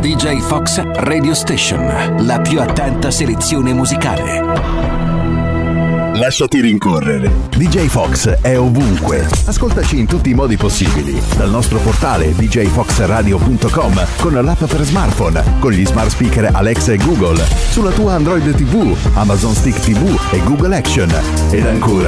DJ 0.00 0.40
Fox 0.40 0.82
Radio 0.82 1.34
Station, 1.34 2.26
la 2.26 2.40
più 2.40 2.60
attenta 2.60 3.12
selezione 3.12 3.72
musicale. 3.72 5.05
Lasciati 6.18 6.62
rincorrere. 6.62 7.30
DJ 7.50 7.88
Fox 7.88 8.26
è 8.40 8.58
ovunque. 8.58 9.28
Ascoltaci 9.44 9.98
in 9.98 10.06
tutti 10.06 10.30
i 10.30 10.34
modi 10.34 10.56
possibili. 10.56 11.20
Dal 11.36 11.50
nostro 11.50 11.78
portale 11.78 12.34
djfoxradio.com 12.34 14.06
con 14.18 14.32
l'app 14.32 14.64
per 14.64 14.82
smartphone, 14.82 15.44
con 15.58 15.72
gli 15.72 15.84
smart 15.84 16.08
speaker 16.08 16.48
Alexa 16.54 16.92
e 16.92 16.96
Google, 16.96 17.44
sulla 17.68 17.90
tua 17.90 18.14
Android 18.14 18.54
TV, 18.54 18.96
Amazon 19.14 19.54
Stick 19.54 19.78
TV 19.80 20.18
e 20.32 20.42
Google 20.42 20.74
Action. 20.74 21.12
Ed 21.50 21.66
ancora 21.66 22.04